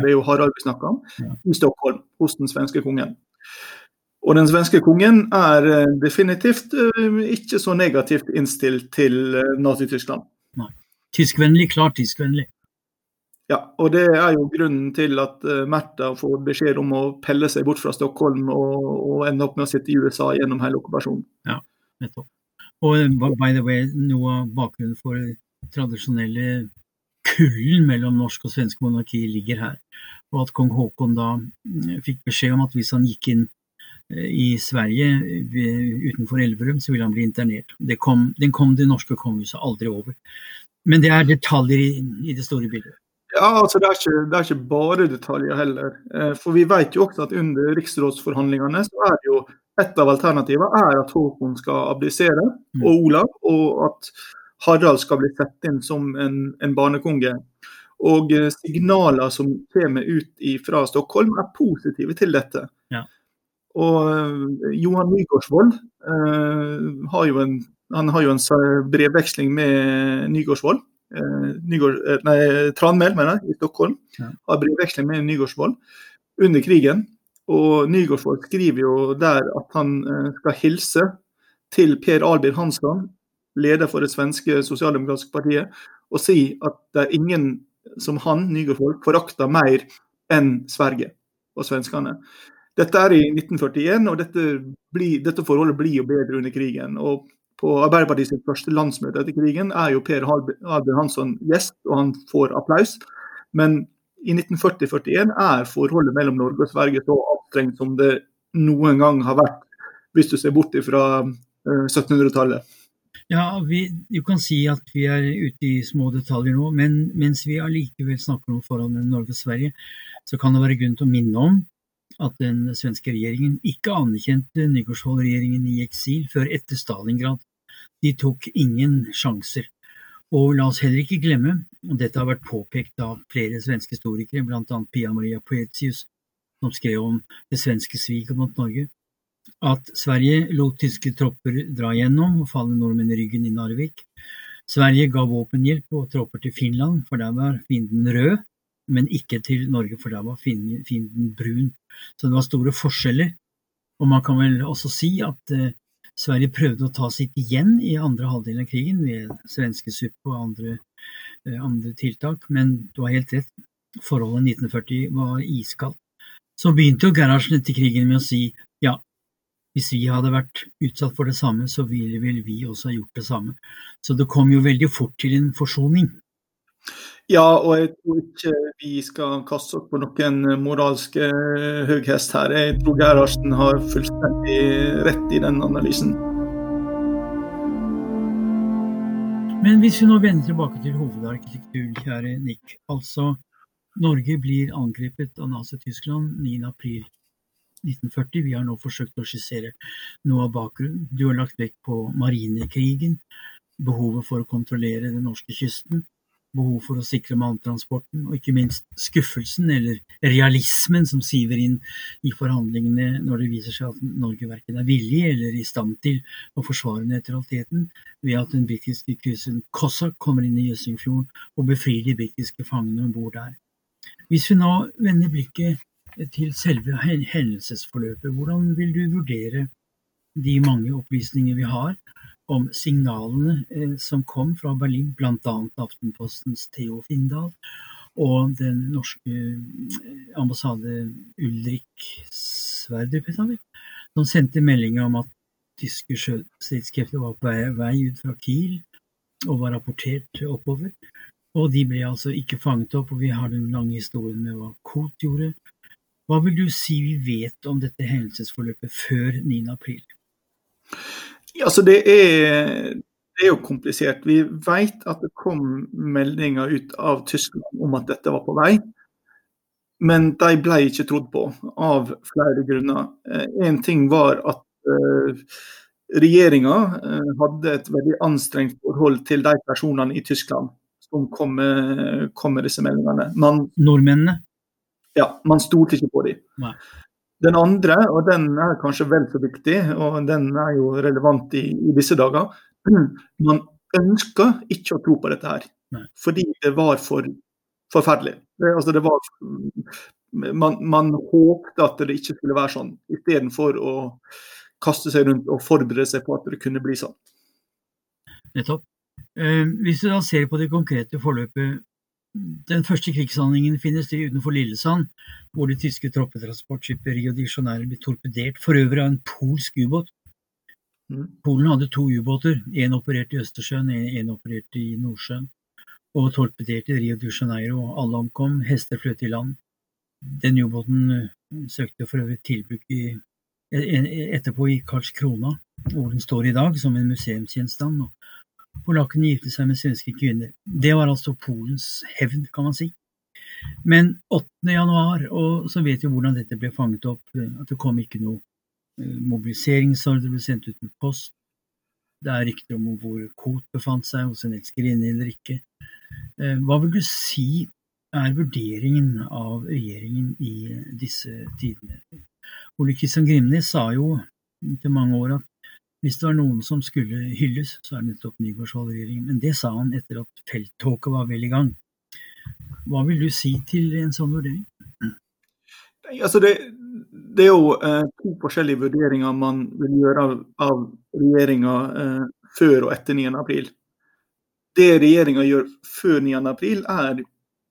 det 0.00 0.08
er 0.08 0.14
jo 0.14 0.22
Harald 0.24 0.54
vi 0.56 0.64
snakker 0.64 0.92
om, 0.92 1.00
i 1.44 1.54
Stockholm 1.54 2.00
hos 2.20 2.36
den 2.38 2.48
svenske 2.48 2.82
kongen. 2.84 3.16
Og 4.20 4.36
den 4.36 4.48
svenske 4.48 4.82
kongen 4.84 5.22
er 5.32 5.66
eh, 5.66 5.92
definitivt 6.02 6.74
eh, 6.76 7.20
ikke 7.34 7.58
så 7.58 7.74
negativt 7.74 8.28
innstilt 8.36 8.90
til 8.92 9.36
eh, 9.40 9.54
Nazi-Tyskland. 9.58 10.26
Tyskvennlig, 11.16 11.70
klart 11.72 11.96
tyskvennlig. 11.96 12.44
Ja, 13.50 13.58
og 13.82 13.90
det 13.96 14.04
er 14.14 14.36
jo 14.36 14.44
grunnen 14.52 14.92
til 14.94 15.18
at 15.18 15.42
Märtha 15.66 16.12
får 16.14 16.36
beskjed 16.46 16.78
om 16.78 16.92
å 16.94 17.00
pelle 17.24 17.48
seg 17.50 17.64
bort 17.66 17.80
fra 17.82 17.90
Stockholm 17.90 18.46
og, 18.54 18.84
og 18.84 19.24
ende 19.26 19.42
opp 19.48 19.56
med 19.58 19.66
å 19.66 19.70
sitte 19.72 19.90
i 19.90 19.96
USA 19.98 20.28
gjennom 20.36 20.60
hele 20.62 20.78
okkupasjonen. 20.78 21.24
Ja, 21.50 21.56
nettopp. 22.04 22.28
Og 22.80 23.12
by 23.36 23.52
the 23.52 23.62
way, 23.64 23.86
noe 23.92 24.40
av 24.40 24.52
bakgrunnen 24.56 24.96
for 24.96 25.18
tradisjonelle 25.74 26.68
kullen 27.26 27.86
mellom 27.88 28.18
norsk 28.20 28.46
og 28.46 28.54
svensk 28.54 28.80
monarki 28.84 29.26
ligger 29.28 29.60
her. 29.60 29.78
Og 30.32 30.46
at 30.46 30.54
kong 30.56 30.70
Haakon 30.76 31.16
da 31.18 31.32
mm, 31.36 32.00
fikk 32.06 32.22
beskjed 32.28 32.54
om 32.54 32.64
at 32.64 32.76
hvis 32.76 32.92
han 32.94 33.04
gikk 33.08 33.32
inn 33.32 33.44
eh, 34.14 34.30
i 34.30 34.48
Sverige 34.62 35.10
utenfor 36.12 36.40
Elverum, 36.40 36.80
så 36.80 36.94
ville 36.94 37.04
han 37.04 37.14
bli 37.14 37.26
internert. 37.26 37.76
Kom, 37.98 38.30
den 38.40 38.54
kom 38.54 38.76
det 38.78 38.88
norske 38.88 39.18
kongehuset 39.18 39.60
aldri 39.60 39.90
over. 39.90 40.16
Men 40.88 41.04
det 41.04 41.12
er 41.12 41.28
detaljer 41.28 41.82
i, 41.82 41.92
i 42.30 42.36
det 42.36 42.46
store 42.46 42.70
bildet. 42.72 42.96
Ja, 43.36 43.46
altså 43.60 43.78
det 43.78 43.86
er, 43.86 43.98
ikke, 43.98 44.22
det 44.26 44.36
er, 44.36 44.46
ikke, 44.46 44.68
bare 44.70 45.06
detaljer 45.10 45.58
heller. 45.58 45.98
Eh, 46.14 46.32
for 46.38 46.56
vi 46.56 46.64
vet 46.66 46.96
jo 46.96 47.06
også 47.06 47.28
at 47.28 47.34
under 47.36 47.74
riksrådsforhandlingene 47.78 48.82
så 48.88 49.04
er 49.06 49.18
det 49.18 49.28
jo 49.28 49.42
et 49.80 49.98
av 50.00 50.10
alternativene 50.12 50.82
er 50.84 51.00
at 51.02 51.14
Håkon 51.14 51.56
skal 51.58 51.94
abdisere, 51.94 52.46
mm. 52.76 52.84
og 52.84 53.06
Olav, 53.06 53.30
og 53.48 53.86
at 53.88 54.10
Harald 54.66 55.00
skal 55.02 55.20
bli 55.22 55.30
sett 55.38 55.70
inn 55.70 55.80
som 55.84 56.12
en, 56.20 56.42
en 56.60 56.76
barnekonge. 56.76 57.32
Og 58.10 58.32
eh, 58.32 58.48
signaler 58.54 59.32
som 59.32 59.50
kommer 59.74 60.06
ut 60.06 60.44
fra 60.66 60.84
Stockholm, 60.88 61.32
er 61.40 61.50
positive 61.56 62.16
til 62.16 62.36
dette. 62.36 62.66
Ja. 62.92 63.04
Og 63.78 63.98
uh, 64.10 64.70
Johan 64.74 65.12
Nygaardsvold 65.12 65.74
eh, 65.76 66.86
har 67.12 67.26
jo 67.28 67.42
en, 67.44 67.60
han 67.94 68.08
har 68.10 68.24
jo 68.24 68.32
en 68.34 68.88
brevveksling 68.90 69.52
med 69.54 70.30
Nygaardsvold. 70.34 70.80
Eh, 71.10 71.46
Nygård, 71.66 71.98
nei, 72.26 72.38
Tranmæl, 72.78 73.14
mener 73.18 73.38
jeg, 73.38 73.50
i 73.50 73.58
Stockholm. 73.58 73.96
Ja. 74.18 74.30
Har 74.48 74.60
brevveksling 74.62 75.08
med 75.10 75.24
Nygaardsvold 75.26 75.74
under 76.42 76.62
krigen. 76.64 77.06
Og 77.50 77.90
Nygaardsvold 77.90 78.44
skriver 78.46 78.84
jo 78.84 78.94
der 79.18 79.42
at 79.42 79.72
han 79.74 79.96
skal 80.36 80.58
hilse 80.60 81.06
til 81.74 81.96
Per 82.02 82.22
Albin 82.26 82.54
Hansson, 82.54 83.08
leder 83.58 83.90
for 83.90 84.04
det 84.04 84.12
svenske 84.12 84.60
sosialdemokratiske 84.62 85.32
partiet, 85.34 85.74
og 86.10 86.22
si 86.22 86.54
at 86.62 86.78
det 86.94 87.02
er 87.02 87.16
ingen 87.18 87.48
som 87.98 88.20
han, 88.22 88.46
Nygaardsvold, 88.54 89.00
forakter 89.04 89.50
mer 89.50 89.82
enn 90.30 90.52
Sverige 90.70 91.12
og 91.58 91.66
svenskene. 91.66 92.16
Dette 92.78 93.02
er 93.02 93.14
i 93.16 93.22
1941, 93.34 94.08
og 94.08 94.18
dette, 94.20 94.46
blir, 94.94 95.20
dette, 95.24 95.44
forholdet 95.46 95.76
blir 95.78 96.00
jo 96.00 96.06
bedre 96.08 96.38
under 96.38 96.52
krigen. 96.54 96.98
og 96.98 97.28
På 97.60 97.80
Arbeiderpartiets 97.84 98.32
første 98.46 98.72
landsmøte 98.72 99.20
etter 99.20 99.36
krigen 99.36 99.72
er 99.76 99.90
jo 99.92 100.04
Per 100.04 100.24
Albin 100.24 100.96
Hansson 100.96 101.34
gjest, 101.50 101.74
og 101.88 101.96
han 101.98 102.12
får 102.30 102.54
applaus. 102.56 102.96
Men 103.52 103.82
i 104.20 104.34
1940-41 104.36 105.32
er 105.32 105.68
forholdet 105.68 106.16
mellom 106.16 106.36
Norge 106.40 106.66
og 106.66 106.72
Sverige 106.72 107.02
så 107.06 107.16
anstrengt 107.34 107.80
som 107.80 107.94
det 107.98 108.12
noen 108.58 109.00
gang 109.00 109.22
har 109.24 109.38
vært, 109.38 109.62
hvis 110.16 110.30
du 110.30 110.36
ser 110.40 110.52
bort 110.54 110.74
fra 110.84 111.22
1700-tallet. 111.64 112.60
Eh, 112.60 112.76
ja, 113.30 113.44
vi, 113.62 113.84
Du 114.10 114.22
kan 114.26 114.40
si 114.42 114.64
at 114.68 114.90
vi 114.94 115.06
er 115.06 115.22
ute 115.22 115.66
i 115.66 115.82
små 115.86 116.10
detaljer 116.14 116.56
nå, 116.56 116.70
men 116.74 117.10
mens 117.14 117.44
vi 117.46 117.60
allikevel 117.62 118.18
snakker 118.18 118.56
om 118.56 118.62
forholdet 118.62 118.96
mellom 118.98 119.20
Norge 119.20 119.36
og 119.36 119.38
Sverige, 119.38 119.74
så 120.26 120.38
kan 120.38 120.54
det 120.54 120.64
være 120.64 120.80
grunn 120.80 120.96
til 120.98 121.06
å 121.06 121.12
minne 121.12 121.44
om 121.48 121.60
at 122.20 122.34
den 122.42 122.74
svenske 122.76 123.14
regjeringen 123.14 123.60
ikke 123.64 123.94
anerkjente 123.96 124.66
Nygaardsvold-regjeringen 124.68 125.68
i 125.70 125.80
eksil 125.86 126.26
før 126.32 126.50
etter 126.52 126.76
Stalingrad. 126.76 127.38
De 128.02 128.12
tok 128.18 128.50
ingen 128.52 129.06
sjanser. 129.14 129.70
Og 130.30 130.54
la 130.54 130.68
oss 130.70 130.78
heller 130.84 131.02
ikke 131.02 131.18
glemme, 131.24 131.56
og 131.88 131.98
dette 131.98 132.20
har 132.20 132.28
vært 132.28 132.46
påpekt 132.46 133.02
av 133.02 133.18
flere 133.32 133.58
svenske 133.62 133.96
historikere, 133.96 134.44
bl.a. 134.46 134.80
Pia 134.92 135.10
Maria 135.14 135.40
Poetius, 135.42 136.04
som 136.62 136.70
skrev 136.74 137.02
om 137.02 137.16
det 137.50 137.58
svenske 137.58 137.98
sviket 137.98 138.38
mot 138.38 138.52
Norge, 138.60 138.86
at 139.64 139.90
Sverige 139.96 140.46
lot 140.54 140.78
tyske 140.80 141.12
tropper 141.18 141.64
dra 141.74 141.90
gjennom 141.96 142.42
og 142.44 142.50
falle 142.52 142.76
nordmenn 142.76 143.10
i 143.10 143.18
ryggen 143.18 143.48
i 143.48 143.52
Narvik. 143.54 144.04
Sverige 144.70 145.08
ga 145.10 145.24
våpenhjelp 145.26 145.98
og 145.98 146.06
tropper 146.12 146.44
til 146.44 146.54
Finland, 146.54 147.02
for 147.08 147.18
der 147.18 147.34
var 147.34 147.58
fienden 147.66 148.06
rød, 148.14 148.38
men 148.90 149.08
ikke 149.10 149.40
til 149.42 149.66
Norge, 149.70 149.98
for 149.98 150.14
der 150.14 150.22
var 150.22 150.38
fienden 150.38 151.32
brun. 151.34 151.72
Så 152.16 152.28
det 152.28 152.36
var 152.36 152.46
store 152.46 152.74
forskjeller. 152.74 153.32
Og 154.00 154.08
man 154.08 154.22
kan 154.24 154.38
vel 154.38 154.62
også 154.64 154.88
si 154.92 155.10
at 155.24 155.52
eh, 155.52 155.72
Sverige 156.20 156.52
prøvde 156.52 156.84
å 156.84 156.92
ta 156.92 157.08
sitt 157.12 157.36
igjen 157.40 157.78
i 157.80 157.94
andre 157.96 158.28
halvdel 158.28 158.60
av 158.60 158.68
krigen 158.68 159.00
ved 159.06 159.30
svenskesuppe 159.48 160.28
og 160.28 160.40
andre, 160.42 160.78
eh, 161.46 161.56
andre 161.56 161.94
tiltak, 161.96 162.44
men 162.50 162.90
du 162.94 163.02
har 163.06 163.14
helt 163.16 163.32
rett, 163.32 163.52
forholdet 164.04 164.60
1940 164.60 165.14
var 165.16 165.40
iskaldt. 165.40 165.98
Så 166.60 166.74
begynte 166.76 167.08
jo 167.08 167.16
Gerhardsen 167.16 167.56
etter 167.56 167.72
krigen 167.72 168.06
med 168.08 168.18
å 168.18 168.24
si 168.24 168.52
ja, 168.84 168.98
hvis 169.72 169.92
vi 169.94 170.02
hadde 170.12 170.32
vært 170.34 170.66
utsatt 170.82 171.16
for 171.16 171.24
det 171.24 171.36
samme, 171.38 171.68
så 171.68 171.86
ville 171.88 172.20
vel 172.20 172.42
vi 172.44 172.66
også 172.66 172.90
ha 172.90 172.94
gjort 172.98 173.16
det 173.16 173.24
samme. 173.24 173.54
Så 174.04 174.16
det 174.18 174.28
kom 174.28 174.52
jo 174.52 174.60
veldig 174.60 174.90
fort 174.92 175.16
til 175.16 175.38
en 175.38 175.52
forsoning. 175.56 176.10
Ja, 177.30 177.44
og 177.62 177.76
jeg 177.78 177.90
tror 177.94 178.16
ikke 178.18 178.52
vi 178.82 179.02
skal 179.06 179.44
kaste 179.46 179.78
oss 179.78 179.86
på 179.90 180.00
noen 180.02 180.40
moralske 180.64 181.28
høghest 181.90 182.34
her. 182.34 182.50
Jeg 182.56 182.80
tror 182.80 182.98
Gerhardsen 182.98 183.54
har 183.54 183.78
fullstendig 183.92 184.58
rett 185.06 185.36
i 185.36 185.38
den 185.44 185.62
analysen. 185.62 186.16
Men 189.60 189.78
hvis 189.84 190.00
vi 190.00 190.08
nå 190.08 190.18
vender 190.24 190.48
tilbake 190.48 190.82
til 190.82 190.96
hovedarkitekturen, 190.96 191.94
kjære 192.00 192.34
Nick. 192.42 192.78
Altså, 192.90 193.34
Norge 194.00 194.38
blir 194.40 194.74
angrepet 194.74 195.38
av 195.38 195.50
Nazi-Tyskland 195.52 196.38
9.4. 196.40 197.04
1940. 197.84 198.44
Vi 198.44 198.54
har 198.56 198.64
nå 198.64 198.76
forsøkt 198.80 199.20
å 199.20 199.26
skissere 199.28 199.74
noe 200.28 200.46
av 200.46 200.54
bakgrunnen. 200.56 201.06
Du 201.12 201.26
har 201.28 201.38
lagt 201.38 201.60
vekt 201.60 201.78
på 201.86 202.06
marinekrigen, 202.22 203.18
behovet 203.80 204.26
for 204.28 204.42
å 204.42 204.48
kontrollere 204.48 205.12
den 205.12 205.24
norske 205.28 205.54
kysten, 205.56 206.04
behov 206.56 206.82
for 206.86 206.98
å 206.98 207.04
sikre 207.06 207.36
malmtransporten, 207.38 208.24
og 208.26 208.36
ikke 208.36 208.54
minst 208.56 208.86
skuffelsen, 208.98 209.70
eller 209.70 210.00
realismen, 210.24 211.06
som 211.06 211.22
siver 211.24 211.60
inn 211.60 211.76
i 212.26 212.32
forhandlingene 212.36 213.20
når 213.24 213.44
det 213.44 213.50
viser 213.52 213.76
seg 213.76 213.92
at 213.92 214.00
Norge 214.02 214.48
verken 214.50 214.80
er 214.80 214.88
villig 214.88 215.22
eller 215.30 215.56
i 215.56 215.66
stand 215.66 215.96
til 216.04 216.20
å 216.58 216.64
forsvare 216.66 217.06
nøytraliteten, 217.06 217.88
ved 218.26 218.40
at 218.40 218.54
den 218.54 218.66
britiske 218.68 219.16
krysseren 219.22 219.62
Cossack 219.76 220.18
kommer 220.18 220.46
inn 220.46 220.58
i 220.58 220.68
Jøssingfjorden 220.70 221.28
og 221.56 221.68
befrir 221.70 222.02
de 222.06 222.16
britiske 222.18 222.66
fangene 222.66 223.06
om 223.06 223.14
bord 223.14 223.36
der. 223.38 223.54
Hvis 224.30 224.50
vi 224.50 224.58
nå 224.58 224.72
vender 225.02 225.30
blikket 225.30 225.80
til 226.34 226.52
selve 226.56 226.98
hendelsesforløpet, 227.02 228.32
hvordan 228.34 228.72
vil 228.78 228.92
du 228.94 229.04
vurdere 229.16 229.68
de 230.34 230.60
mange 230.62 230.92
opplysninger 230.94 231.56
vi 231.58 231.66
har 231.66 231.94
om 232.50 232.66
signalene 232.74 233.60
eh, 233.70 233.96
som 234.02 234.24
kom 234.26 234.56
fra 234.58 234.74
Berlin, 234.78 235.12
bl.a. 235.16 235.56
Aftenpostens 235.84 236.66
Theo 236.74 237.00
Findal 237.06 237.50
og 238.18 238.56
den 238.58 238.88
norske 238.90 239.30
eh, 239.30 240.38
ambassade 240.40 241.04
Ulrik 241.38 242.08
Sverdrup, 242.34 243.30
som 244.14 244.26
sendte 244.26 244.64
meldinger 244.64 245.06
om 245.06 245.20
at 245.22 245.30
tyske 245.80 246.18
sjøstridskrefter 246.18 247.22
var 247.22 247.36
på 247.40 247.54
vei, 247.78 247.94
ut 248.10 248.20
fra 248.20 248.36
Kiel 248.42 248.80
og 249.48 249.62
var 249.62 249.76
rapportert 249.76 250.42
oppover. 250.44 250.92
Og 251.56 251.70
de 251.72 251.86
ble 251.88 252.02
altså 252.06 252.34
ikke 252.36 252.60
fanget 252.62 252.94
opp, 252.98 253.14
og 253.14 253.22
vi 253.22 253.32
har 253.34 253.48
den 253.50 253.70
lange 253.72 253.96
historien 253.96 254.42
med 254.44 254.58
hva 254.58 254.70
Koht 254.86 255.24
gjorde. 255.24 255.54
Hva 256.30 256.38
vil 256.44 256.54
du 256.60 256.66
si 256.70 257.00
vi 257.02 257.16
vet 257.24 257.66
om 257.66 257.80
dette 257.82 258.06
hendelsesforløpet 258.06 258.92
før 258.94 259.40
9. 259.42 259.64
april? 259.72 260.02
Altså 261.64 261.82
det, 261.86 261.98
er, 262.06 262.94
det 262.94 263.44
er 263.44 263.50
jo 263.50 263.60
komplisert. 263.64 264.24
Vi 264.28 264.42
vet 264.42 265.04
at 265.10 265.22
det 265.24 265.32
kom 265.38 265.84
meldinger 265.90 266.70
ut 266.70 266.94
av 266.98 267.24
Tyskland 267.28 267.82
om 267.82 267.98
at 267.98 268.08
dette 268.10 268.32
var 268.32 268.44
på 268.46 268.56
vei. 268.58 268.74
Men 270.00 270.30
de 270.40 270.56
ble 270.64 270.80
ikke 270.88 271.04
trodd 271.08 271.28
på, 271.32 271.44
av 271.76 272.14
flere 272.30 272.64
grunner. 272.68 273.10
Én 273.60 273.76
eh, 273.76 273.80
ting 273.84 274.06
var 274.08 274.40
at 274.48 274.62
uh, 274.88 275.56
regjeringa 276.16 276.76
uh, 276.94 277.32
hadde 277.42 277.74
et 277.74 277.90
veldig 277.92 278.16
anstrengt 278.24 278.78
forhold 278.80 279.20
til 279.28 279.44
de 279.44 279.52
personene 279.68 280.16
i 280.16 280.24
Tyskland 280.24 280.72
som 281.10 281.26
kom 281.34 281.58
med, 281.58 282.30
kom 282.34 282.56
med 282.56 282.64
disse 282.64 282.82
meldingene. 282.86 283.28
Man, 283.36 283.66
Nordmennene? 283.76 284.38
Ja, 285.18 285.26
man 285.44 285.60
stolte 285.60 285.98
ikke 285.98 286.10
på 286.14 286.24
dem. 286.28 286.40
Den 287.40 287.56
andre, 287.56 287.96
og 288.12 288.26
den 288.28 288.50
er 288.60 288.76
kanskje 288.82 289.08
vel 289.08 289.26
så 289.32 289.40
viktig, 289.40 289.76
og 289.96 290.18
den 290.28 290.50
er 290.60 290.74
jo 290.76 290.90
relevant 291.00 291.54
i, 291.56 291.70
i 291.72 291.94
disse 291.96 292.16
dager. 292.18 292.50
Man 293.46 293.62
ønsker 293.96 294.60
ikke 294.70 294.98
å 294.98 295.04
tro 295.04 295.16
på 295.22 295.30
dette 295.32 295.48
her, 295.48 295.64
Nei. 295.96 296.04
fordi 296.20 296.44
det 296.62 296.74
var 296.76 297.00
for 297.02 297.26
forferdelig. 297.90 298.36
Det, 298.60 298.74
altså 298.76 298.92
det 298.94 299.02
var, 299.02 299.30
man, 300.54 300.76
man 300.86 301.10
håpte 301.32 301.82
at 301.82 302.02
det 302.06 302.20
ikke 302.20 302.36
skulle 302.36 302.54
være 302.54 302.74
sånn, 302.76 302.92
istedenfor 303.10 303.78
å 303.80 303.94
kaste 304.84 305.12
seg 305.12 305.26
rundt 305.28 305.50
og 305.50 305.62
forberede 305.64 306.06
seg 306.08 306.22
på 306.26 306.36
at 306.36 306.46
det 306.52 306.60
kunne 306.62 306.82
bli 306.84 306.96
sånn. 306.98 307.16
Nettopp. 308.56 308.84
Eh, 309.38 309.66
hvis 309.84 310.02
du 310.02 310.08
da 310.10 310.20
ser 310.24 310.46
på 310.50 310.58
det 310.60 310.70
konkrete 310.72 311.20
forløpet 311.22 311.82
den 312.70 312.84
første 312.86 313.12
krigshandlingen 313.12 313.78
finner 313.82 314.04
sted 314.06 314.30
utenfor 314.30 314.54
Lillesand, 314.54 315.08
hvor 315.52 315.66
det 315.66 315.80
tyske 315.82 316.12
troppetransportskipet 316.14 317.16
Rio 317.16 317.32
de 317.34 317.46
Janeiro 317.48 317.88
ble 317.90 317.98
torpedert, 317.98 318.60
for 318.62 318.78
øvrig 318.78 319.02
av 319.02 319.10
en 319.10 319.22
polsk 319.26 319.80
ubåt. 319.82 320.12
Mm. 321.10 321.26
Polen 321.44 321.70
hadde 321.72 321.88
to 321.90 322.06
ubåter, 322.06 322.60
én 322.70 322.94
opererte 322.94 323.34
i 323.34 323.40
Østersjøen, 323.42 323.90
én 323.90 324.30
opererte 324.30 324.78
i 324.78 324.94
Nordsjøen, 325.00 325.48
og 326.14 326.30
torpederte 326.36 327.00
Rio 327.00 327.16
de 327.18 327.32
Janeiro. 327.34 327.88
Alle 327.98 328.22
omkom, 328.22 328.60
hester 328.68 328.98
fløt 328.98 329.26
i 329.26 329.32
land. 329.32 329.56
Den 330.20 330.62
ubåten 330.62 331.10
eh, 331.16 331.66
søkte 331.68 332.06
for 332.06 332.22
øvrig 332.22 332.38
tilbruk 332.46 332.84
i, 332.94 333.16
etterpå 333.72 334.68
i 334.70 334.80
Karlskrona, 334.86 335.56
hvor 335.90 336.10
den 336.10 336.20
står 336.20 336.50
i 336.50 336.54
dag 336.54 336.78
som 336.78 336.96
en 336.96 337.10
museumsgjenstand. 337.10 338.02
Polakkene 338.86 339.32
gifte 339.32 339.52
seg 339.52 339.68
med 339.68 339.78
svenske 339.78 340.12
kvinner. 340.16 340.52
Det 340.64 340.94
var 340.96 341.10
altså 341.10 341.34
Polens 341.34 342.02
hevn, 342.18 342.46
kan 342.54 342.68
man 342.68 342.76
si. 342.76 342.90
Men 343.84 344.14
8. 344.32 344.46
januar, 344.72 345.26
og 345.30 345.68
så 345.70 345.82
vet 345.84 346.04
vi 346.04 346.10
hvordan 346.12 346.38
dette 346.38 346.56
ble 346.58 346.70
fanget 346.72 347.08
opp, 347.10 347.22
at 347.36 347.68
det 347.68 347.78
kom 347.80 347.98
ikke 348.00 348.22
noe 348.22 348.38
eh, 349.00 349.18
mobiliseringsordre 349.32 350.30
ble 350.32 350.40
sendt 350.42 350.70
ut 350.70 350.78
med 350.80 350.92
post. 351.02 351.34
Det 352.20 352.32
er 352.32 352.46
rykter 352.48 352.76
om 352.76 352.88
hvor 353.00 353.20
Koht 353.36 353.66
befant 353.72 354.08
seg, 354.08 354.28
hos 354.28 354.44
en 354.44 354.56
elskerinne 354.56 355.12
eller 355.12 355.30
ikke. 355.32 355.60
Eh, 356.40 356.56
hva 356.64 356.80
vil 356.82 356.94
du 356.96 357.02
si 357.04 357.66
er 358.16 358.32
vurderingen 358.34 359.20
av 359.28 359.68
regjeringen 359.68 360.34
i 360.42 360.54
disse 360.98 361.30
tidene? 361.60 362.00
Ole 362.80 362.96
Kristian 362.98 363.28
Grimnes 363.28 363.70
sa 363.70 363.90
jo 363.94 364.16
til 364.82 364.92
mange 364.92 365.16
år 365.20 365.36
at 365.38 365.46
hvis 366.00 366.16
det 366.20 366.26
var 366.26 366.36
noen 366.38 366.60
som 366.64 366.80
skulle 366.84 367.26
hylles, 367.36 367.76
så 367.84 367.96
er 367.96 368.04
det 368.04 368.14
nettopp 368.14 368.40
Nygaardsvold-regjeringen. 368.40 369.26
Men 369.28 369.40
det 369.42 369.52
sa 369.58 369.72
han 369.74 369.92
etter 369.96 370.22
at 370.22 370.44
felttåka 370.48 371.12
var 371.12 371.26
vel 371.28 371.44
i 371.44 371.50
gang. 371.52 371.74
Hva 372.88 373.04
vil 373.08 373.20
du 373.20 373.28
si 373.34 373.52
til 373.68 373.92
en 374.00 374.14
sånn 374.16 374.32
vurdering? 374.32 374.64
Altså 376.10 376.40
det, 376.42 376.54
det, 377.12 377.44
er 377.44 377.50
jo 377.52 377.74
eh, 377.76 378.06
to 378.22 378.32
forskjellige 378.42 378.80
vurderinger 378.80 379.36
man 379.36 379.66
vil 379.78 380.00
gjøre 380.00 380.24
av, 380.24 380.32
av 380.66 380.80
regjeringa 381.20 381.74
eh, 382.02 382.24
før 382.56 382.88
og 382.88 382.94
etter 382.96 383.18
9. 383.18 383.28
april. 383.38 383.68
Det 384.76 384.90
regjeringa 385.02 385.44
gjør 385.46 385.68
før 385.86 386.18
9. 386.24 386.40
april 386.50 386.82
er 386.90 387.20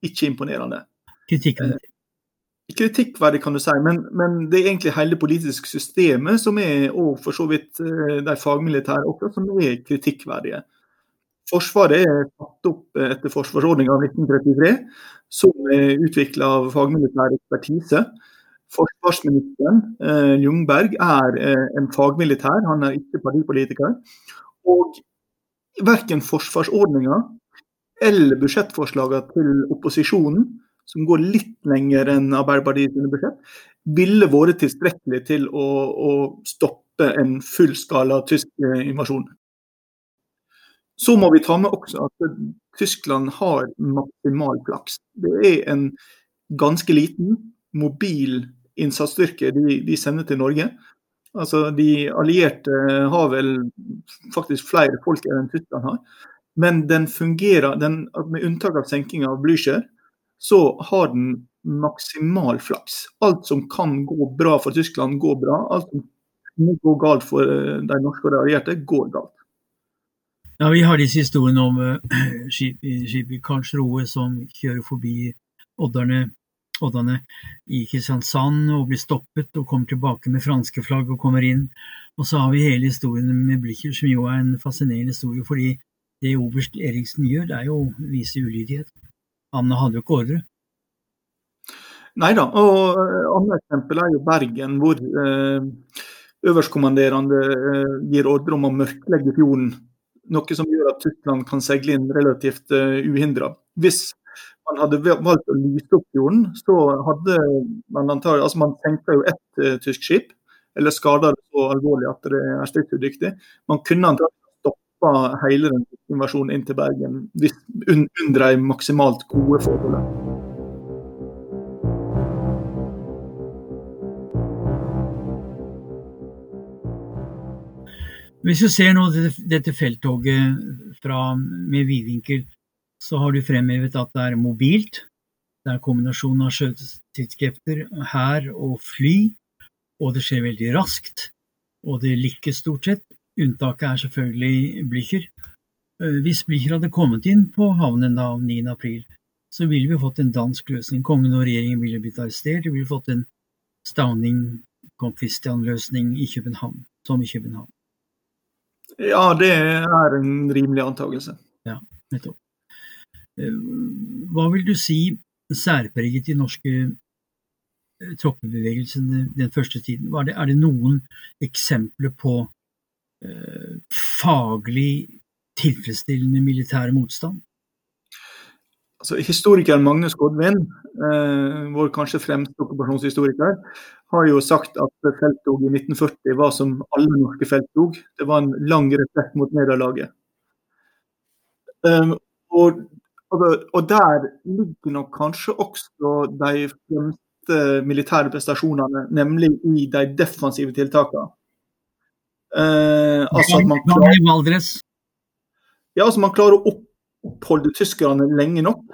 ikke 0.06 0.30
imponerende. 0.30 0.84
Kritikken 1.28 1.76
eh, 1.76 1.90
kritikkverdig, 2.78 3.42
kan 3.44 3.56
du 3.56 3.60
si, 3.62 3.74
men, 3.86 4.04
men, 4.16 4.44
det 4.52 4.60
er 4.60 4.68
egentlig 4.70 4.94
hele 4.96 5.16
det 5.16 5.22
politiske 5.22 5.70
systemet 5.70 6.42
som 6.42 6.58
er, 6.62 6.90
og 6.92 7.20
for 7.24 7.36
så 7.36 7.48
vidt 7.50 7.82
eh, 7.82 8.20
de 8.26 8.36
fagmilitære 8.38 9.08
også, 9.10 9.32
som 9.36 9.48
er 9.58 9.80
kritikkverdige. 9.88 10.62
Forsvaret 11.50 12.06
er 12.06 12.28
tatt 12.30 12.70
opp 12.70 13.00
etter 13.10 13.34
forsvarsordninga 13.34 13.96
av 13.96 14.06
1933, 14.06 14.74
som 15.34 15.72
er 15.74 15.96
utvikla 16.06 16.52
av 16.60 16.70
fagmilitær 16.76 17.34
ekspertise. 17.40 18.04
Forsvarsministeren, 18.70 19.82
eh, 20.06 20.36
Ljungberg, 20.44 20.94
er 21.02 21.42
eh, 21.42 21.66
en 21.80 21.90
fagmilitær, 21.96 22.62
han 22.70 22.86
er 22.86 23.00
ikke 23.00 23.24
partipolitiker. 23.26 23.98
Og 24.70 25.02
verken 25.86 26.22
forsvarsordninga 26.22 27.18
eller 28.06 28.38
budsjettforslagene 28.40 29.26
til 29.34 29.64
opposisjonen 29.74 30.46
som 30.90 31.06
går 31.06 31.22
litt 31.22 31.56
lenger 31.70 32.10
enn 32.16 32.32
Arbeiderpartiet 32.34 32.96
sine 32.96 33.12
budsjett, 33.12 33.38
ville 33.98 34.30
vært 34.30 34.62
tilstrekkelig 34.64 35.22
til 35.28 35.48
å, 35.50 35.68
å 35.90 36.12
stoppe 36.48 37.12
en 37.22 37.38
fullskala 37.46 38.24
tysk 38.30 38.50
eh, 38.64 38.88
invasjon. 38.90 39.28
Så 41.00 41.16
må 41.16 41.30
vi 41.32 41.40
ta 41.46 41.56
med 41.62 41.72
også 41.72 42.10
at 42.10 42.32
Tyskland 42.80 43.32
har 43.38 43.70
maksimal 43.80 44.60
flaks. 44.68 44.98
Det 45.16 45.36
er 45.48 45.62
en 45.72 45.86
ganske 46.60 46.92
liten, 46.94 47.38
mobil 47.78 48.42
innsatsstyrke 48.82 49.52
de, 49.56 49.78
de 49.86 49.98
sender 50.00 50.26
til 50.28 50.42
Norge. 50.42 50.66
Altså, 51.38 51.70
De 51.76 52.10
allierte 52.10 52.74
har 53.14 53.30
vel 53.32 53.54
faktisk 54.36 54.72
flere 54.72 55.00
folk 55.06 55.24
enn 55.30 55.48
Tyskland 55.54 55.86
har. 55.86 56.02
Men 56.60 56.84
den 56.90 57.08
fungerer, 57.08 57.78
den, 57.80 58.08
med 58.34 58.44
unntak 58.44 58.76
av 58.76 58.90
senking 58.90 59.24
av 59.28 59.40
Blücher, 59.44 59.86
så 60.40 60.60
har 60.90 61.12
den 61.14 61.48
maksimal 61.64 62.60
flaks. 62.64 63.04
Alt 63.20 63.46
som 63.46 63.66
kan 63.70 64.06
gå 64.06 64.30
bra 64.40 64.58
for 64.64 64.72
Tyskland, 64.72 65.20
går 65.20 65.36
bra. 65.42 65.60
Alt 65.76 65.90
som 65.92 66.06
må 66.60 66.76
gå 66.84 66.96
galt 67.00 67.24
for 67.28 67.44
eh, 67.44 67.78
de 67.88 68.00
norske 68.04 68.28
og 68.28 68.34
de 68.34 68.42
allierte, 68.42 68.76
går 68.88 69.12
galt. 69.14 69.36
Ja, 70.60 70.70
Vi 70.70 70.82
har 70.84 71.00
disse 71.00 71.22
historiene 71.24 71.62
om 71.62 71.78
uh, 71.80 71.98
i 72.52 73.40
Karlsroe 73.44 74.04
som 74.08 74.42
kjører 74.60 74.84
forbi 74.84 75.32
odderne, 75.80 76.30
Oddane 76.84 77.18
i 77.68 77.86
Kristiansand 77.92 78.70
og 78.72 78.86
blir 78.88 79.00
stoppet 79.00 79.58
og 79.60 79.68
kommer 79.68 79.88
tilbake 79.88 80.32
med 80.32 80.44
franske 80.44 80.84
flagg 80.84 81.10
og 81.12 81.20
kommer 81.20 81.44
inn. 81.44 81.66
Og 82.20 82.28
så 82.28 82.40
har 82.40 82.54
vi 82.54 82.66
hele 82.68 82.88
historien 82.88 83.28
med 83.48 83.60
Blicher, 83.64 83.92
som 83.96 84.08
jo 84.12 84.28
er 84.32 84.40
en 84.40 84.54
fascinerende 84.60 85.12
historie. 85.16 85.44
fordi 85.44 85.78
det 86.22 86.38
oberst 86.38 86.76
Eriksen 86.76 87.28
gjør, 87.28 87.46
det 87.48 87.56
er 87.56 87.66
jo 87.68 87.76
å 87.80 88.10
vise 88.12 88.40
ulydighet. 88.44 88.88
Han 89.56 89.74
hadde 89.74 90.00
jo 90.00 90.06
ikke 90.06 90.18
ordre. 90.22 90.40
Nei 92.20 92.32
da. 92.38 92.46
Og 92.60 93.00
eh, 93.00 93.28
andre 93.38 93.60
eksempel 93.60 94.02
er 94.04 94.14
jo 94.14 94.24
Bergen, 94.26 94.78
hvor 94.82 95.00
eh, 95.00 96.00
øverstkommanderende 96.50 97.42
eh, 97.58 97.94
gir 98.14 98.30
ordre 98.30 98.58
om 98.58 98.68
å 98.68 98.74
mørklegge 98.82 99.36
fjorden. 99.38 99.72
Noe 100.30 100.58
som 100.58 100.68
gjør 100.70 100.92
at 100.92 101.04
Tyskland 101.04 101.46
kan 101.50 101.62
seile 101.66 101.96
inn 101.96 102.04
relativt 102.14 102.70
uh, 102.70 103.00
uhindra. 103.02 103.48
Hvis 103.82 104.12
man 104.70 104.78
hadde 104.84 105.00
valgt 105.02 105.50
å 105.50 105.56
lyse 105.58 105.90
opp 105.98 106.06
fjorden, 106.14 106.44
så 106.54 106.76
hadde 107.08 107.38
man 107.96 108.14
antagelig 108.14 108.46
Altså, 108.46 108.60
man 108.62 108.76
senka 108.84 109.16
jo 109.18 109.24
ett 109.32 109.64
uh, 109.64 109.80
tysk 109.82 110.06
skip, 110.06 110.28
eller 110.78 110.94
skada 110.94 111.32
det 111.34 111.42
så 111.50 111.66
alvorlig 111.74 112.12
at 112.12 112.30
det 112.30 112.44
er 112.60 112.70
stridsudyktig. 112.70 113.32
Man 113.74 113.82
kunne 113.90 114.14
antagelig 114.14 114.39
stoppa 115.00 115.40
hele 115.48 115.70
den 115.72 115.86
invasjonen 116.12 116.56
inn 116.56 116.66
til 116.68 116.76
Bergen 116.76 117.30
under 117.88 118.40
de 118.44 118.58
maksimalt 118.60 119.26
gode 119.30 119.62
forholdene. 119.64 120.04
Hvis 128.44 128.64
du 128.64 128.70
ser 128.72 128.94
nå 128.96 129.10
dette, 129.12 129.44
dette 129.48 129.74
felttoget 129.76 130.96
fra, 131.04 131.36
med 131.36 131.86
vidvinkel, 131.86 132.46
så 133.00 133.20
har 133.20 133.32
du 133.32 133.42
fremhevet 133.44 133.96
at 133.96 134.12
det 134.16 134.24
er 134.24 134.40
mobilt. 134.40 135.04
Det 135.64 135.74
er 135.76 135.84
kombinasjon 135.84 136.42
av 136.42 136.54
sjøtidskrefter, 136.56 137.86
hær 138.14 138.48
og 138.56 138.80
fly, 138.82 139.30
og 140.00 140.16
det 140.16 140.24
skjer 140.24 140.48
veldig 140.48 140.72
raskt. 140.78 141.30
Og 141.84 142.00
det 142.02 142.16
lykkes 142.20 142.64
stort 142.64 142.88
sett. 142.88 143.04
Unntaket 143.40 143.88
er 143.90 144.02
selvfølgelig 144.04 144.86
Blücher. 144.92 145.26
Eh, 146.02 146.20
hvis 146.26 146.44
Blücher 146.48 146.76
hadde 146.76 146.92
kommet 146.92 147.26
inn 147.26 147.48
på 147.56 147.72
havnen 147.80 148.18
da 148.20 148.34
9. 148.38 148.68
april, 148.72 149.04
så 149.52 149.68
ville 149.68 149.90
vi 149.90 150.00
fått 150.00 150.20
en 150.20 150.32
dansk 150.32 150.70
løsning. 150.70 151.04
Kongen 151.04 151.34
og 151.34 151.46
regjeringen 151.48 151.82
ville 151.82 152.02
blitt 152.04 152.20
arrestert. 152.20 152.66
Vi 152.66 152.76
ville 152.78 152.90
fått 152.90 153.10
en 153.10 153.26
Stauning 153.88 154.60
Christian-løsning 155.00 156.18
i 156.20 156.28
København, 156.36 156.86
som 157.08 157.22
i 157.22 157.28
København. 157.28 157.70
Ja, 159.00 159.34
det 159.40 159.52
er 159.52 160.16
en 160.18 160.52
rimelig 160.54 160.84
antakelse. 160.84 161.38
Ja, 161.66 161.78
nettopp. 162.12 162.36
Eh, 163.40 163.56
hva 164.34 164.50
vil 164.54 164.66
du 164.68 164.76
si 164.76 165.18
særpreget 165.54 166.28
de 166.28 166.36
norske 166.36 166.74
eh, 168.02 168.16
troppebevegelsene 168.20 169.30
den 169.38 169.52
første 169.52 169.82
tiden? 169.82 170.12
Det, 170.28 170.36
er 170.36 170.46
det 170.46 170.58
noen 170.58 171.00
eksempler 171.42 172.12
på 172.12 172.44
faglig 174.22 175.20
tilfredsstillende 175.60 176.42
militær 176.42 176.94
motstand? 176.96 177.42
Altså, 179.00 179.16
historikeren 179.24 179.84
Magnus 179.84 180.16
Godvin, 180.20 180.58
eh, 181.08 181.60
vår 181.76 181.92
kanskje 181.96 182.20
fremste 182.20 182.64
okkupasjonshistoriker, 182.64 183.56
har 184.12 184.28
jo 184.28 184.42
sagt 184.44 184.76
at 184.82 185.12
felttog 185.22 185.64
i 185.64 185.72
1940 185.72 186.36
var 186.36 186.52
som 186.52 186.74
alle 186.98 187.22
norske 187.22 187.48
felttog. 187.48 187.96
Det 188.20 188.28
var 188.28 188.44
en 188.44 188.52
lang 188.68 188.90
retrett 188.92 189.36
mot 189.40 189.54
nederlaget. 189.56 190.12
Um, 191.88 192.18
og, 192.52 192.82
og, 193.32 193.84
der 193.88 194.26
ligger 194.44 194.92
nok 194.92 195.14
kanskje 195.16 195.54
også 195.56 196.16
de 196.42 196.68
fremste 196.68 197.60
militære 197.88 198.34
prestasjonene, 198.34 199.06
nemlig 199.16 199.54
i 199.64 199.86
de 199.94 200.02
defensive 200.18 200.76
tiltakene. 200.76 201.30
Uh, 202.50 203.28
altså 203.30 203.60
at 203.60 203.68
man 203.70 203.82
klarer, 203.86 204.64
ja, 205.94 206.06
altså 206.06 206.22
man 206.24 206.34
klarer 206.34 206.58
å 206.58 206.74
oppholde 207.30 207.70
tyskerne 207.78 208.26
lenge 208.40 208.64
nok 208.66 208.86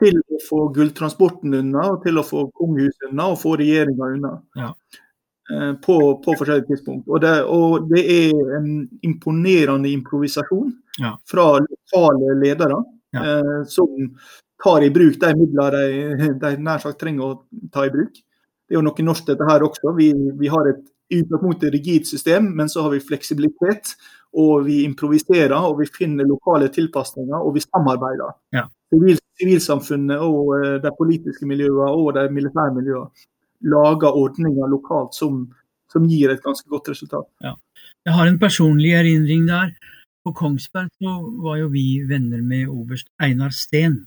til 0.00 0.18
å 0.20 0.40
få 0.42 0.66
gulltransporten 0.74 1.54
unna, 1.56 1.86
og 1.94 2.02
til 2.04 2.18
å 2.18 2.24
få 2.26 2.48
kongehuset 2.56 3.10
unna 3.10 3.30
og 3.32 3.38
få 3.40 3.54
regjeringa 3.60 4.10
unna. 4.16 4.32
Ja. 4.58 4.72
Eh, 5.54 5.72
på, 5.74 5.96
på, 6.24 6.34
forskjellige 6.38 6.66
tidspunkt. 6.66 7.06
Og 7.08 7.20
det, 7.22 7.36
og 7.46 7.86
det, 7.92 8.02
er 8.02 8.56
en 8.58 8.70
imponerende 9.06 9.92
improvisasjon 9.94 10.72
ja. 10.98 11.12
fra 11.30 11.52
lokale 11.62 12.34
ledere 12.40 12.80
ja. 13.14 13.22
eh, 13.22 13.60
som 13.70 14.10
tar 14.62 14.82
i 14.82 14.90
bruk 14.90 15.20
de 15.22 15.30
midlene 15.38 15.84
de, 16.18 16.32
de, 16.42 16.52
nær 16.66 16.82
sagt 16.82 16.98
trenger 16.98 17.28
å 17.28 17.70
ta 17.70 17.86
i 17.86 17.92
bruk. 17.94 18.18
Det 18.66 18.74
er 18.74 18.80
jo 18.80 18.84
noe 18.88 19.06
norsk 19.06 19.28
dette 19.30 19.46
her 19.46 19.62
også. 19.62 19.94
Vi, 19.94 20.10
vi 20.40 20.50
har 20.50 20.72
et 20.72 20.82
utgangspunktet 21.12 21.74
rigid 21.74 22.06
system, 22.08 22.50
men 22.56 22.68
så 22.68 22.82
har 22.86 22.94
vi 22.94 23.04
fleksibilitet. 23.04 23.96
Og 24.36 24.66
vi 24.66 24.82
improviserer 24.84 25.54
og 25.54 25.78
vi 25.78 25.86
finner 25.88 26.26
lokale 26.28 26.66
tilpasninger 26.68 27.38
og 27.38 27.54
vi 27.54 27.62
samarbeider. 27.64 28.34
Ja 28.52 28.66
sivilsamfunnet 29.36 30.22
og 30.22 30.54
eh, 30.58 30.76
de 30.82 30.92
politiske 30.98 31.48
miljøene 31.48 31.92
og 31.92 32.14
de 32.16 32.26
militære 32.32 32.74
miljøene 32.76 33.26
lager 33.66 34.16
ordninger 34.16 34.68
lokalt 34.70 35.16
som, 35.16 35.46
som, 35.92 36.04
gir 36.08 36.30
et 36.30 36.42
ganske 36.44 36.68
godt 36.68 36.90
resultat. 36.92 37.26
Ja. 37.42 37.54
Jeg 38.06 38.14
har 38.14 38.28
en 38.28 38.38
personlig 38.38 38.92
erindring 38.94 39.46
der. 39.48 39.72
På 40.26 40.32
Kongsberg 40.36 40.90
så 41.00 41.16
var 41.42 41.56
jo 41.62 41.70
vi 41.72 42.02
venner 42.06 42.42
med 42.42 42.68
oberst 42.68 43.08
Einar 43.22 43.54
Steen. 43.54 44.04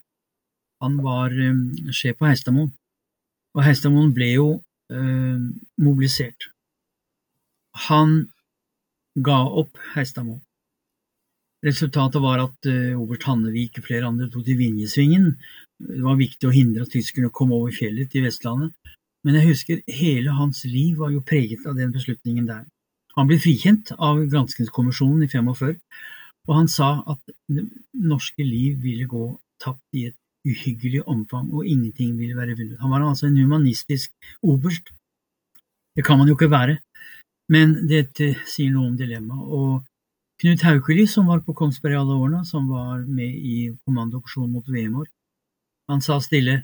Han 0.83 0.99
var 1.03 1.33
um, 1.33 1.65
sjef 1.91 2.19
på 2.19 2.27
Heistadmoen. 2.27 2.71
Og 3.55 3.63
Heistadmoen 3.65 4.13
ble 4.15 4.29
jo 4.35 4.47
uh, 4.59 5.39
mobilisert. 5.81 6.51
Han 7.87 8.19
ga 9.23 9.39
opp 9.61 9.79
Heistadmo. 9.93 10.39
Resultatet 11.65 12.21
var 12.23 12.39
at 12.45 12.69
uh, 12.71 12.99
oberst 12.99 13.25
Hannevik 13.27 13.79
og 13.79 13.87
flere 13.89 14.07
andre 14.07 14.29
tok 14.31 14.45
til 14.47 14.59
Vinjesvingen. 14.61 15.33
Det 15.79 16.03
var 16.03 16.19
viktig 16.19 16.47
å 16.47 16.55
hindre 16.55 16.85
at 16.85 16.93
tyskerne 16.93 17.31
kom 17.35 17.51
over 17.55 17.73
fjellet 17.75 18.11
til 18.11 18.23
Vestlandet. 18.27 18.75
Men 19.27 19.35
jeg 19.35 19.49
husker 19.49 19.81
hele 19.91 20.31
hans 20.37 20.63
liv 20.63 20.99
var 21.01 21.11
jo 21.11 21.23
preget 21.27 21.65
av 21.67 21.75
den 21.75 21.91
beslutningen 21.91 22.47
der. 22.47 22.63
Han 23.17 23.27
ble 23.27 23.39
frikjent 23.41 23.91
av 23.97 24.21
granskingskommisjonen 24.31 25.25
i 25.25 25.31
45, 25.31 25.75
og 26.47 26.55
han 26.55 26.69
sa 26.71 26.93
at 27.11 27.33
det 27.51 27.65
norske 27.99 28.45
liv 28.45 28.77
ville 28.83 29.09
gå 29.09 29.25
tapt 29.59 29.83
i 29.99 30.05
et 30.07 30.15
uhyggelig 30.47 31.01
omfang, 31.03 31.49
og 31.51 31.67
ingenting 31.67 32.13
ville 32.15 32.37
være 32.37 32.55
vunnet. 32.55 32.79
Han 32.79 32.93
var 32.93 33.03
altså 33.03 33.27
en 33.27 33.37
humanistisk 33.41 34.13
oberst. 34.39 34.93
Det 35.97 36.05
kan 36.07 36.17
man 36.21 36.29
jo 36.31 36.37
ikke 36.37 36.51
være, 36.53 36.77
men 37.53 37.75
dette 37.89 38.33
sier 38.47 38.73
noe 38.73 38.91
om 38.91 38.97
dilemmaet. 38.97 39.53
Og 39.59 39.85
Knut 40.39 40.61
Haukeli, 40.63 41.03
som 41.09 41.27
var 41.27 41.41
på 41.43 41.53
Kongsberg 41.57 41.97
i 41.97 41.99
alle 41.99 42.15
årene, 42.15 42.45
som 42.47 42.69
var 42.71 43.01
med 43.03 43.33
i 43.35 43.55
kommandoaksjonen 43.83 44.53
mot 44.55 44.69
Vemork, 44.71 45.11
han 45.89 46.03
sa 46.05 46.19
stille 46.23 46.61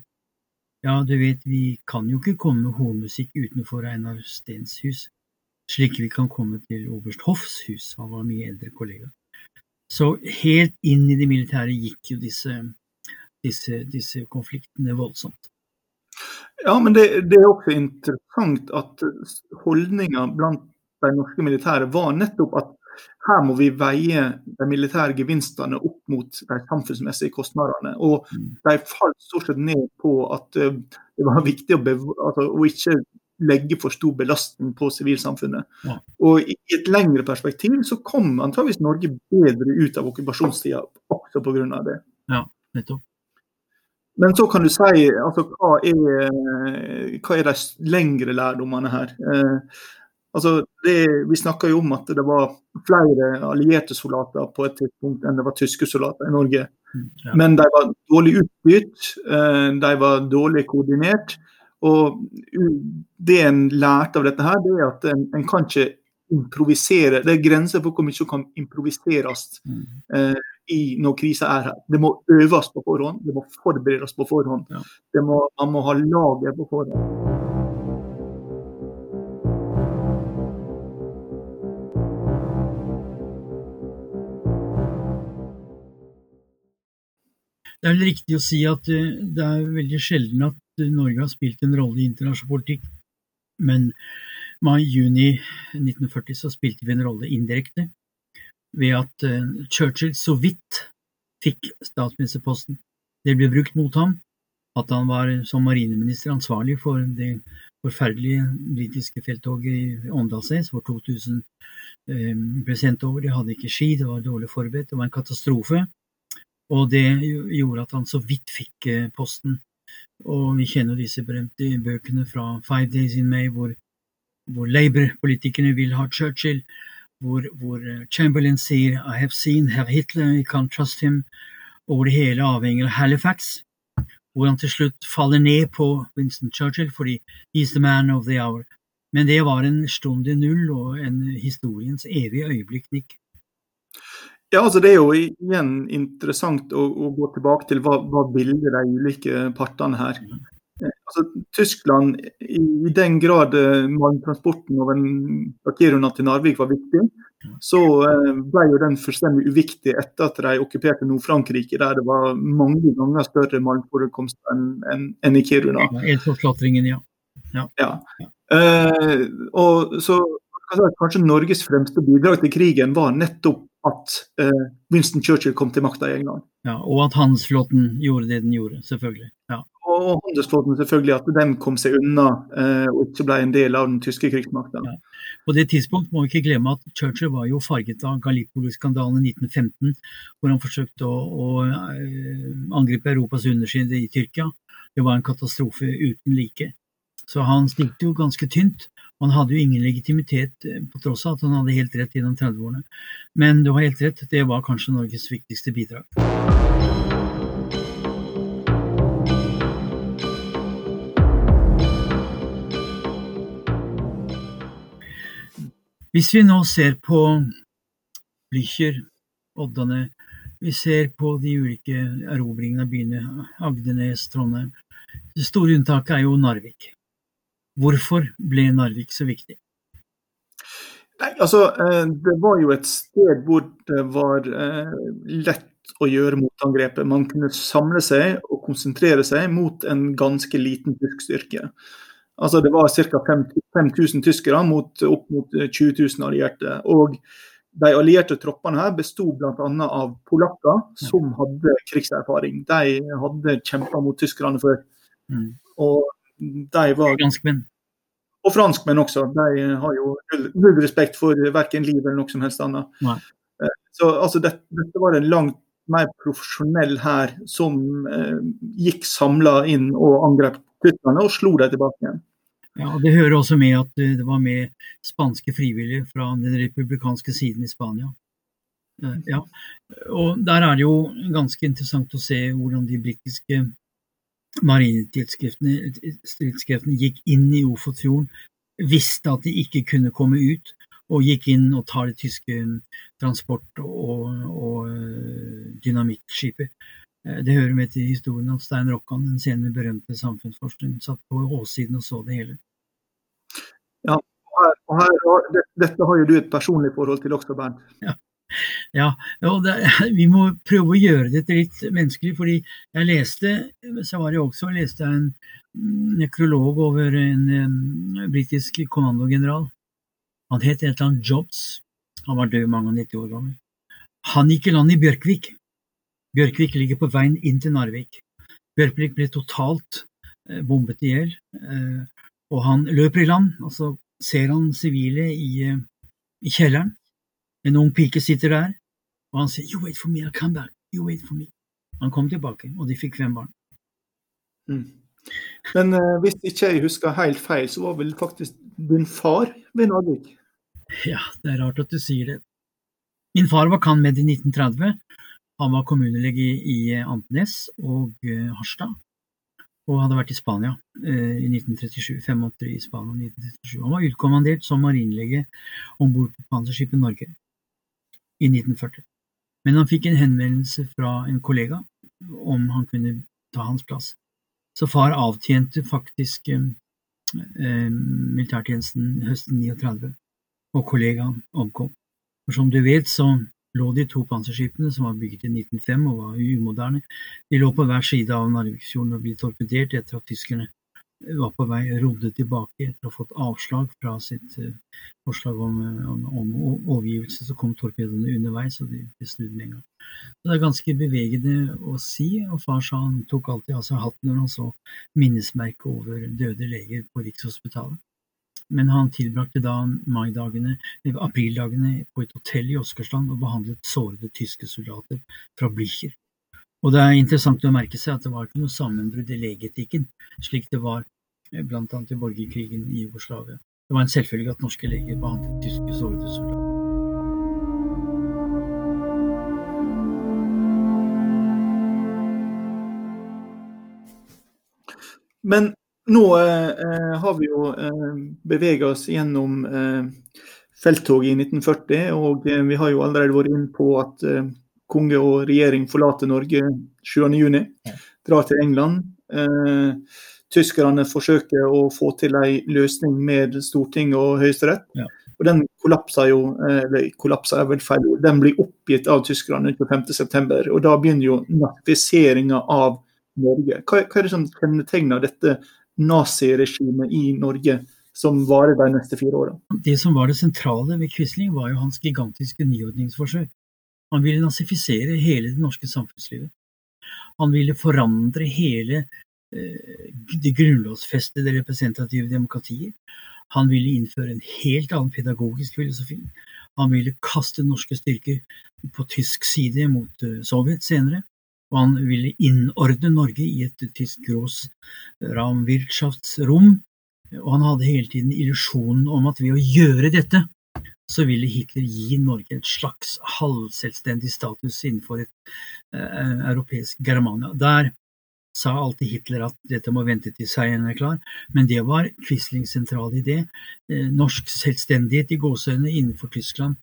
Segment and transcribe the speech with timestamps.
[0.86, 5.08] ja, du vet, vi kan jo ikke komme med hornmusikk utenfor Einar Stens hus,
[5.72, 9.10] slik vi kan komme til oberst Hoffs hus, han var mye eldre kollega.
[9.90, 10.12] Så
[10.44, 12.54] helt inn i det militære gikk jo disse,
[13.42, 15.50] disse, disse konfliktene voldsomt.
[16.62, 19.04] Ja, men det, det, er også interessant at
[19.66, 20.64] holdninger blant
[21.06, 22.74] de norske militære var nettopp at
[23.26, 27.96] her må vi veie de militære gevinstene opp mot de samfunnsmessige kostnadene.
[27.98, 28.48] Og mm.
[28.68, 30.78] de falt stort sett ned på at eh,
[31.16, 33.00] det var viktig å, altså, å ikke
[33.46, 35.68] legge for stor belastning på sivilsamfunnet.
[35.84, 35.98] Ja.
[36.24, 41.82] Og I et lengre perspektiv så kom antageligvis Norge bedre ut av okkupasjonstida også pga.
[41.90, 42.00] det.
[42.32, 42.46] Ja,
[42.78, 43.04] nettopp.
[44.16, 47.56] Men så kan du si altså, hva, er, hva er de
[47.92, 49.12] lengre lærdommene her?
[49.20, 49.82] Eh,
[50.36, 50.98] Altså, det,
[51.30, 52.50] vi snakka jo om at det var
[52.88, 56.66] flere allierte soldater på et tidspunkt enn det var tyske soldater i Norge.
[56.92, 57.36] Mm, ja.
[57.40, 61.38] Men de var dårlig utstyrt, eh, de var dårlig koordinert.
[61.86, 62.20] Og
[63.30, 65.94] det en lærte av dette, her, det er at en, en kan ikke
[66.34, 67.22] improvisere.
[67.24, 69.82] Det er grenser for hvor mye som kan improviseres mm.
[70.18, 71.82] eh, i når krisa er her.
[71.88, 74.66] Det må øves på forhånd, det må forberedes på forhånd.
[74.74, 74.84] Ja.
[75.22, 77.45] Må, man må ha lager på forhånd.
[87.82, 91.22] Det er vel riktig å si at eh, det er veldig sjelden at eh, Norge
[91.24, 92.88] har spilt en rolle i internasjonal politikk,
[93.66, 93.92] men
[94.66, 95.36] mai-juni
[95.76, 97.90] 1940 så spilte vi en rolle indirekte
[98.76, 100.86] ved at eh, Churchill så vidt
[101.44, 102.80] fikk statsministerposten.
[103.26, 104.18] Det ble brukt mot ham,
[104.76, 107.38] at han var som marineminister ansvarlig for det
[107.86, 108.44] forferdelige
[108.76, 111.42] britiske felttoget i Åndalsnes, hvor 2000
[112.10, 112.34] eh,
[112.68, 113.22] presidentår.
[113.24, 115.86] De hadde ikke ski, det var dårlig forberedt, det var en katastrofe.
[116.70, 117.06] Og det
[117.54, 119.60] gjorde at han så vidt fikk eh, posten.
[120.26, 123.74] Og vi kjenner disse berømte bøkene fra Five Days in May, hvor,
[124.50, 126.64] hvor Labour-politikerne vil ha Churchill,
[127.22, 131.24] hvor, hvor, eh, Chamberlain sier I have seen Herr Hitler, I can't trust him,
[131.88, 133.66] og hvor det hele avhenger av Halifax
[134.36, 137.20] hvor han til slutt faller ned på Winston Churchill fordi
[137.56, 138.66] he's the man of the hour.
[139.14, 143.16] Men det var en stund i null og en historiens evige øyeblikk, Nick.
[144.54, 148.56] Ja, altså Det er jo igjen interessant å, å gå tilbake til hva, hva ville
[148.62, 150.20] de ulike partene her.
[150.22, 150.44] Mm.
[150.84, 151.24] Altså,
[151.56, 155.00] Tyskland, i, i, den grad eh, malmtransporten over
[155.78, 157.06] Kiruna til Narvik var viktig,
[157.64, 162.36] så eh, ble jo den fullstendig uviktig etter at de okkuperte Nord-Frankrike, der det var
[162.36, 165.88] mange ganger større malmforekomster enn en, en i Kiruna.
[167.56, 167.92] Ja, ja.
[168.20, 168.32] ja.
[168.56, 170.20] Eh, og så
[171.00, 176.10] Kanskje Norges fremste bidrag til krigen var nettopp at uh, Winston Churchill kom til makta
[176.10, 176.46] i England.
[176.66, 179.30] Ja, Og at handelsflåten gjorde det den gjorde, selvfølgelig.
[179.54, 179.62] Ja
[179.96, 182.26] og handelsflåten selvfølgelig, at den kom seg unna
[182.58, 184.82] uh, og ikke ble en del av den tyske krigsmakta.
[184.86, 184.96] Ja.
[185.46, 189.34] På det tidspunkt må vi ikke glemme at Churchill var jo farget av Gallipoli-skandalen i
[189.36, 189.94] 1915,
[190.40, 192.48] hvor han forsøkte å, å eh,
[192.80, 194.50] angripe Europas underside i Tyrkia.
[194.96, 196.72] Det var en katastrofe uten like.
[197.28, 198.90] Så han stilte jo ganske tynt.
[199.24, 202.36] Han hadde jo ingen legitimitet eh, på tross av at han hadde helt rett gjennom
[202.36, 202.84] 30-årene.
[203.36, 206.04] Men du har helt rett, det var kanskje Norges viktigste bidrag.
[216.16, 217.22] Hvis vi nå ser på
[218.52, 219.02] Blücher,
[219.60, 220.10] Oddane,
[220.64, 221.96] vi ser på de ulike
[222.32, 224.70] erobringene av byene, Agdenes, Trondheim.
[225.36, 226.95] Det store unntaket er jo Narvik.
[227.76, 229.58] Hvorfor ble Narvik så viktig?
[231.22, 234.94] Nei, altså, eh, Det var jo et sted hvor det var eh,
[235.48, 237.08] lett å gjøre motangrepet.
[237.08, 241.70] Man kunne samle seg og konsentrere seg mot en ganske liten tysk styrke.
[242.36, 243.36] Altså Det var ca.
[243.78, 246.82] 5000 tyskere mot opp mot 20 eh, 000 allierte.
[246.86, 247.16] Og
[247.76, 249.54] de allierte troppene her besto bl.a.
[249.86, 252.64] av polakker som hadde krigserfaring.
[252.68, 254.82] De hadde kjempa mot tyskerne før.
[255.32, 255.50] Mm.
[255.84, 256.04] Og
[256.38, 257.64] de var Franskmenn.
[258.46, 259.26] Og franskmenn også.
[259.34, 260.16] De har jo
[260.54, 262.90] null respekt for verken liv eller noe som helst annet.
[263.06, 263.18] Nei.
[263.64, 268.38] Eh, så altså, dette, dette var en langt mer profesjonell hær som eh,
[268.88, 272.22] gikk samla inn og angrep tyskerne og slo dem tilbake igjen.
[272.76, 274.74] Ja, Det hører også med at det var med
[275.06, 278.12] spanske frivillige fra den republikanske siden i Spania.
[279.04, 279.42] Eh, ja.
[280.12, 283.64] Og Der er det jo ganske interessant å se hvordan de britiske
[284.64, 288.30] marinestridskreftene gikk inn i Ofotfjorden,
[288.92, 290.76] visste at de ikke kunne komme ut,
[291.14, 292.54] og gikk inn og tar det tyske
[293.22, 296.70] transport- og, og eh, dynamittskipet.
[297.26, 301.36] Eh, det hører med til historien at Stein Rokkan, den senere berømte samfunnsforskeren, satt på
[301.60, 302.56] åssiden og så det hele.
[304.08, 307.82] Ja, og her, og her, Dette har jo du et personlig forhold til også, Bernt.
[308.02, 308.14] Ja.
[308.96, 309.12] Ja,
[309.44, 309.76] og det,
[310.20, 312.36] vi må prøve å gjøre dette litt menneskelig.
[312.38, 313.56] fordi jeg leste
[314.06, 315.30] så var det også, jeg leste en
[316.20, 319.68] nekrolog over en, en britisk kommandogeneral.
[320.54, 321.82] Han het et eller annet Jobs.
[322.26, 323.54] Han var død mange og 90 år gammel.
[324.34, 325.52] Han gikk i land i Bjørkvik.
[326.36, 328.22] Bjørkvik ligger på veien inn til Narvik.
[328.76, 330.02] Bjørkvik ble totalt
[330.50, 331.30] eh, bombet i hjel,
[331.62, 332.02] eh,
[332.52, 335.78] og han løper i land, og så ser han sivile i, eh,
[336.44, 336.92] i, kjelleren.
[337.66, 338.74] En ung pike sitter der,
[339.34, 340.76] og han sier 'You wait for me, I'll come back'.
[340.94, 341.48] You wait for me.
[342.02, 343.50] Han kom tilbake, og de fikk fem barn.
[344.70, 344.86] Mm.
[345.74, 349.90] Men uh, hvis ikke jeg husker helt feil, så var vel faktisk din far ved
[349.90, 350.36] Narvik?
[351.06, 352.38] Ja, det er rart at du sier det.
[353.36, 355.00] Min far var cand.med i 1930,
[355.60, 358.94] han var kommunelege i, i Andenes og uh, Harstad,
[359.88, 362.22] og hadde vært i Spania uh, i 1937.
[362.28, 363.82] Fem måneder i Spania i 1937.
[363.82, 365.48] Han var utkommandert som marinlege
[365.98, 367.32] om bord på panserskipet Norge
[368.40, 369.04] i 1940.
[369.66, 371.82] Men han fikk en henvendelse fra en kollega
[372.56, 373.18] om han kunne
[373.54, 374.14] ta hans plass.
[374.78, 376.62] Så far avtjente faktisk eh,
[377.90, 380.14] militærtjenesten høsten 39,
[380.76, 381.94] og kollegaen omkom.
[382.46, 383.30] For som du vet, så
[383.76, 387.02] lå de to panserskipene, som var bygget i 1905 og var umoderne,
[387.50, 390.68] de lå på hver side av Narviksfjorden og ble torpedert etter at tyskerne
[391.20, 394.74] var på vei rodde tilbake etter å ha fått avslag fra sitt uh,
[395.26, 395.78] forslag om,
[396.12, 399.86] om, om, overgivelse, så kom torpedoene underveis, og de ble snudd med en gang.
[400.36, 404.04] Så det er ganske bevegende å si, og far sa han tok alltid av seg
[404.04, 404.68] hatten når han så
[405.16, 408.02] minnesmerket over døde leger på Rikshospitalet.
[408.76, 409.76] Men han tilbrakte da
[410.10, 410.78] maidagene,
[411.22, 415.22] aprildagene på et hotell i Åsgårdstrand og behandlet sårede tyske soldater
[415.60, 416.16] fra Blücher.
[416.86, 420.04] Og det er interessant å merke seg at det var ikke noe sammenbrudd i legeetikken,
[420.46, 421.02] slik det var
[421.50, 421.64] bl.a.
[421.66, 423.58] blant annet i borgerkrigen i Jugoslavia.
[423.58, 426.84] Det var en selvfølge at norske leger behandlet tyske sårede soldater.
[435.42, 435.72] Men
[436.14, 438.14] nå eh, har vi jo eh,
[438.46, 440.06] bevega oss gjennom eh,
[440.86, 444.46] felttoget i 1940, og eh, vi har jo allerede vært inne på at eh,
[444.92, 446.62] konge og regjering forlater Norge
[447.06, 447.62] 7.6,
[448.26, 449.04] drar til England.
[449.34, 449.94] Eh,
[450.54, 454.86] tyskerne forsøker å få til en løsning med Stortinget og Høyesterett.
[454.98, 455.08] Ja.
[455.36, 459.26] Og den kollapser jo, eh, eller kollapser er vel feil ord, den blir oppgitt av
[459.28, 460.70] tyskerne 25.9.
[460.72, 463.02] Og da begynner jo nazifiseringa av
[463.42, 463.82] Norge.
[463.84, 465.60] Hva, hva er det som kjennetegner dette
[466.00, 467.82] naziregimet i Norge?
[468.16, 469.54] som varer de neste fire åra.
[469.84, 473.50] Det som var det sentrale ved Quisling, var jo hans gigantiske nyordningsforsøk.
[474.14, 476.52] Han ville nazifisere hele det norske samfunnslivet.
[477.42, 482.96] Han ville forandre hele eh, det grunnlovsfestede representative demokratiet.
[483.54, 486.18] Han ville innføre en helt annen pedagogisk filosofi.
[486.80, 488.40] Han ville kaste norske styrker
[488.96, 491.24] på tysk side mot uh, Sovjet senere.
[491.74, 496.84] Og han ville innordne Norge i et tysk Großraumwirtschaftsrom.
[497.42, 500.40] Og han hadde hele tiden illusjonen om at ved å gjøre dette,
[501.12, 505.54] så ville Hitler gi Norge et slags halvselvstendig status innenfor et
[505.94, 507.52] eh, europeisk Germania.
[507.54, 507.92] Der
[508.56, 511.18] sa alltid Hitler at dette må vente til seieren er klar,
[511.54, 513.42] men det var Quislings sentrale idé.
[513.92, 516.80] Eh, norsk selvstendighet i gåseøynene innenfor Tyskland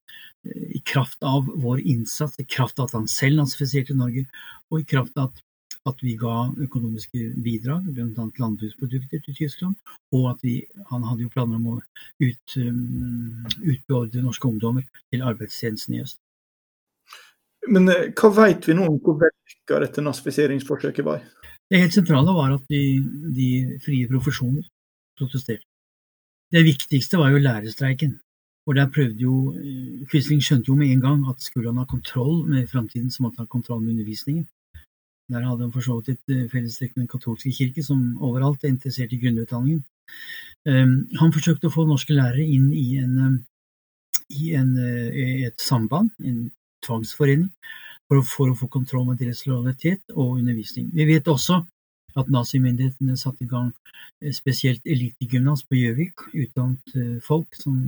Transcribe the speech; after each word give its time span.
eh, 0.47 0.77
i 0.79 0.83
kraft 0.85 1.23
av 1.27 1.49
vår 1.49 1.83
innsats, 1.83 2.39
i 2.39 2.47
kraft 2.47 2.79
av 2.79 2.91
at 2.91 2.99
han 3.01 3.09
selv 3.11 3.43
nazifiserte 3.43 3.97
Norge, 3.99 4.29
og 4.71 4.83
i 4.83 4.89
kraft 4.95 5.17
av 5.17 5.33
at 5.33 5.43
at 5.91 6.03
vi 6.03 6.15
ga 6.17 6.35
økonomiske 6.63 7.33
bidrag, 7.43 7.87
bl.a. 7.91 8.27
landbruksprodukter 8.39 9.23
til 9.25 9.35
Tyskland, 9.35 9.75
og 10.15 10.29
at 10.31 10.45
vi, 10.47 10.61
han 10.91 11.07
hadde 11.09 11.27
jo 11.27 11.33
planer 11.33 11.59
om 11.59 11.73
å 11.73 11.79
ut, 12.23 12.57
um, 12.63 13.49
utbeordre 13.63 14.23
norske 14.23 14.47
ungdommer 14.49 14.87
til 15.11 15.25
arbeidstjenesten 15.27 15.99
i 15.99 16.05
øst. 16.05 16.21
Men 17.71 17.89
eh, 17.91 18.11
hva 18.19 18.31
vet 18.35 18.67
vi 18.67 18.77
nå 18.79 18.87
om 18.91 18.99
hvor 19.03 19.19
vellykka 19.21 19.83
dette 19.85 20.03
nazifiseringsforsøket 20.07 21.07
var? 21.07 21.23
Det 21.71 21.81
helt 21.81 21.95
sentrale 21.95 22.35
var 22.37 22.55
at 22.57 22.65
de, 22.71 22.83
de 23.35 23.51
frie 23.83 24.09
profesjoner 24.11 24.65
protesterte. 25.19 25.67
Det 26.53 26.65
viktigste 26.67 27.19
var 27.19 27.33
jo 27.33 27.41
lærerstreiken. 27.43 28.19
Og 28.67 28.77
der 28.79 28.91
prøvde 28.95 29.23
jo 29.23 29.55
eh, 29.59 30.03
Quisling 30.11 30.43
skjønte 30.45 30.71
jo 30.71 30.79
med 30.79 30.93
en 30.93 31.03
gang 31.03 31.23
at 31.31 31.43
skulle 31.43 31.71
han 31.71 31.81
ha 31.83 31.87
kontroll 31.91 32.45
med 32.47 32.69
framtiden, 32.71 33.11
så 33.11 33.25
måtte 33.25 33.41
han 33.41 33.49
ha 33.49 33.55
kontroll 33.55 33.83
med 33.83 33.97
undervisningen. 33.97 34.47
Der 35.33 35.47
hadde 35.47 35.67
han 35.67 35.73
for 35.73 35.85
så 35.85 35.99
vidt 35.99 36.13
et 36.13 36.35
eh, 36.35 36.49
fellestrekk 36.53 36.97
med 36.97 37.05
Den 37.05 37.13
katolske 37.13 37.53
kirke, 37.57 37.85
som 37.85 38.03
overalt 38.21 38.65
er 38.65 38.73
interessert 38.73 39.13
i 39.13 39.21
grunnutdanningen. 39.23 39.83
Ehm, 40.69 40.97
han 41.19 41.33
forsøkte 41.35 41.71
å 41.71 41.75
få 41.75 41.87
norske 41.89 42.15
lærere 42.15 42.45
inn 42.45 42.69
i, 42.77 42.99
en, 43.01 43.15
eh, 43.27 43.39
i 44.43 44.53
en, 44.59 44.75
eh, 44.79 45.47
et 45.49 45.61
samband, 45.61 46.11
en 46.21 46.51
tvangsforening, 46.85 47.49
for 48.09 48.21
å, 48.21 48.27
for 48.29 48.53
å, 48.53 48.59
få 48.59 48.69
kontroll 48.69 49.07
med 49.09 49.23
deres 49.23 49.47
lojalitet 49.47 50.03
og 50.13 50.39
undervisning. 50.43 50.91
Vi 50.93 51.09
vet 51.09 51.31
også 51.33 51.63
at 52.21 52.29
nazimyndighetene 52.29 53.17
satte 53.17 53.47
i 53.47 53.49
gang 53.49 53.73
spesielt 54.37 54.85
elitegymnas 54.85 55.65
på 55.65 55.79
Gjøvik, 55.79 56.27
utdannet 56.35 57.23
folk 57.25 57.57
som 57.57 57.79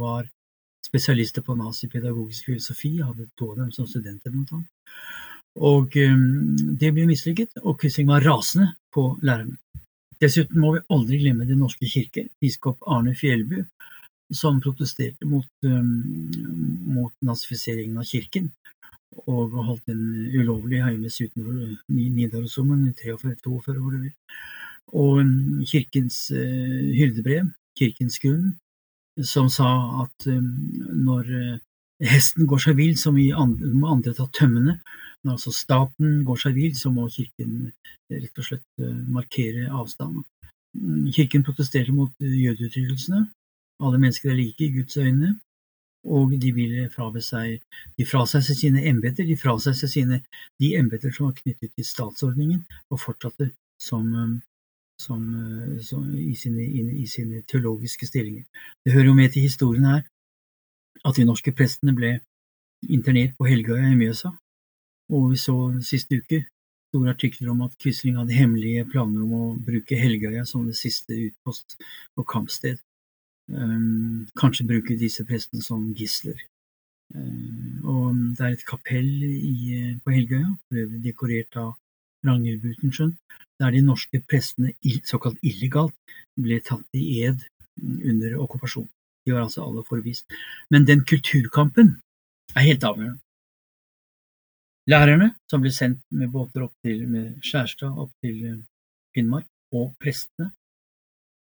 var 0.00 0.24
spesialister 0.88 1.44
på 1.44 1.56
nazipedagogisk 1.58 2.48
filosofi, 2.48 2.94
hadde 3.04 3.28
to 3.36 3.50
av 3.52 3.58
dem 3.60 3.72
som 3.76 3.86
studenter 3.86 4.32
blant 4.32 4.54
annet. 4.56 4.70
Og 5.58 5.96
um, 5.98 6.26
det 6.78 6.92
ble 6.94 7.06
mislykket, 7.08 7.58
og 7.64 7.80
Quisling 7.80 8.08
var 8.10 8.22
rasende 8.26 8.70
på 8.94 9.10
lærerne. 9.26 9.56
Dessuten 10.22 10.58
må 10.58 10.72
vi 10.74 10.84
aldri 10.90 11.20
glemme 11.22 11.46
Den 11.46 11.60
norske 11.62 11.86
kirke, 11.86 12.26
biskop 12.42 12.82
Arne 12.86 13.14
Fjellbu, 13.14 13.62
som 14.34 14.60
protesterte 14.62 15.26
mot, 15.26 15.48
um, 15.66 15.90
mot 16.94 17.12
nazifiseringen 17.24 17.98
av 17.98 18.06
kirken, 18.06 18.50
og 19.26 19.56
holdt 19.56 19.90
en 19.90 20.02
ulovlig 20.36 20.82
høymesse 20.84 21.26
utenfor 21.26 21.74
Nidarosdomen 21.88 22.90
i 22.90 22.94
43-42, 22.94 23.78
hvor 23.78 23.96
det 23.96 24.02
vil. 24.04 24.14
Og 24.94 25.22
um, 25.24 25.62
kirkens 25.66 26.28
uh, 26.34 26.90
hyrdebrev, 26.94 27.50
Kirkens 27.78 28.18
grunn, 28.18 28.56
som 29.22 29.46
sa 29.50 29.68
at 30.02 30.26
når 30.26 31.28
uh, 31.30 31.58
hesten 32.02 32.46
går 32.46 32.62
seg 32.62 32.78
vill, 32.78 32.96
så 32.98 33.10
må 33.14 33.90
andre 33.90 34.14
ta 34.14 34.26
tømmene, 34.34 34.78
når 35.24 35.34
altså 35.34 35.52
staten 35.52 36.22
går 36.26 36.38
seg 36.44 36.54
vill, 36.54 36.76
så 36.78 36.92
må 36.94 37.08
kirken 37.12 37.68
eh, 37.68 38.20
rett 38.22 38.38
og 38.38 38.46
slett 38.46 38.82
eh, 38.84 38.94
markere 39.16 39.66
avstand. 39.80 40.22
Mm, 40.78 41.10
kirken 41.16 41.44
protesterer 41.46 41.92
mot 41.94 42.12
jødeutryddelsene. 42.20 43.24
Alle 43.82 44.00
mennesker 44.00 44.30
er 44.30 44.38
like 44.38 44.64
i 44.64 44.72
Guds 44.76 44.96
øyne. 44.96 45.34
Og 46.04 46.32
de 46.40 46.52
vil 46.54 46.74
frave 46.94 47.20
seg 47.20 47.58
de 47.98 48.04
fraseg 48.06 48.44
seg 48.46 48.56
sine 48.56 48.84
embeter, 48.86 49.26
de 49.26 49.36
fraseg 49.36 49.74
seg 49.76 49.90
sine 49.92 50.20
de 50.62 50.70
embeter 50.78 51.12
som 51.12 51.26
var 51.26 51.34
knyttet 51.40 51.72
til 51.74 51.84
statsordningen, 51.84 52.62
og 52.90 53.00
fortsatte 53.02 53.50
som, 53.82 54.06
som, 55.02 55.24
som 55.82 56.06
i, 56.14 56.36
sine, 56.38 56.62
i, 57.02 57.06
sine, 57.06 57.42
teologiske 57.50 58.06
stillinger. 58.06 58.46
Det 58.84 58.94
hører 58.94 59.10
jo 59.10 59.18
med 59.18 59.34
til 59.34 59.42
historien 59.42 59.90
her 59.90 60.06
at 61.04 61.18
de 61.18 61.26
norske 61.26 61.52
prestene 61.52 61.94
ble 61.98 62.14
internert 62.88 63.34
på 63.38 63.50
Helgøya 63.50 63.90
i 63.90 63.98
Mjøsa, 63.98 64.32
og 65.08 65.30
vi 65.32 65.40
så 65.40 65.56
siste 65.84 66.20
uke 66.20 66.42
store 66.88 67.12
artikler 67.12 67.50
om 67.52 67.62
at 67.66 67.74
Quisling 67.80 68.16
hadde 68.18 68.36
hemmelige 68.36 68.86
planer 68.88 69.24
om 69.24 69.32
å 69.36 69.46
bruke 69.64 69.98
Helgøya 69.98 70.44
som 70.48 70.66
det 70.68 70.76
siste 70.78 71.16
utpost 71.28 71.76
og 72.16 72.26
kampsted. 72.28 72.80
Um, 73.48 74.26
kanskje 74.36 74.66
bruke 74.68 74.96
disse 75.00 75.24
prestene 75.28 75.64
som 75.64 75.84
gisler. 75.96 76.40
Uh, 77.14 77.84
og 77.88 78.16
det 78.36 78.44
er 78.44 78.56
et 78.56 78.64
kapell 78.68 79.10
i, 79.24 79.94
på 80.04 80.16
Helgøya, 80.16 80.48
dekorert 81.04 81.60
av 81.60 81.74
Ragnhild 82.26 82.64
Butenschøn, 82.64 83.14
der 83.60 83.72
de 83.74 83.84
norske 83.84 84.20
prestene 84.28 84.74
såkalt 85.06 85.38
illegalt 85.46 85.94
ble 86.38 86.60
tatt 86.64 86.98
i 86.98 87.22
ed 87.28 87.44
under 87.78 88.36
okkupasjon. 88.42 88.88
De 89.26 89.34
var 89.34 89.44
altså 89.44 89.64
alle 89.64 89.84
forvist. 89.86 90.26
Men 90.72 90.86
den 90.88 91.04
kulturkampen 91.06 91.98
er 92.56 92.64
helt 92.64 92.84
avgjørende. 92.84 93.20
Lærerne, 94.88 95.34
som 95.50 95.60
ble 95.60 95.68
sendt 95.68 96.00
med 96.16 96.30
båter 96.32 96.62
opp 96.64 96.72
til 96.80 97.02
Skjærstad 97.44 97.92
opp 97.92 98.08
til 98.24 98.38
eh, 98.48 98.60
Finnmark, 99.12 99.44
og 99.76 99.90
prestene, 100.00 100.48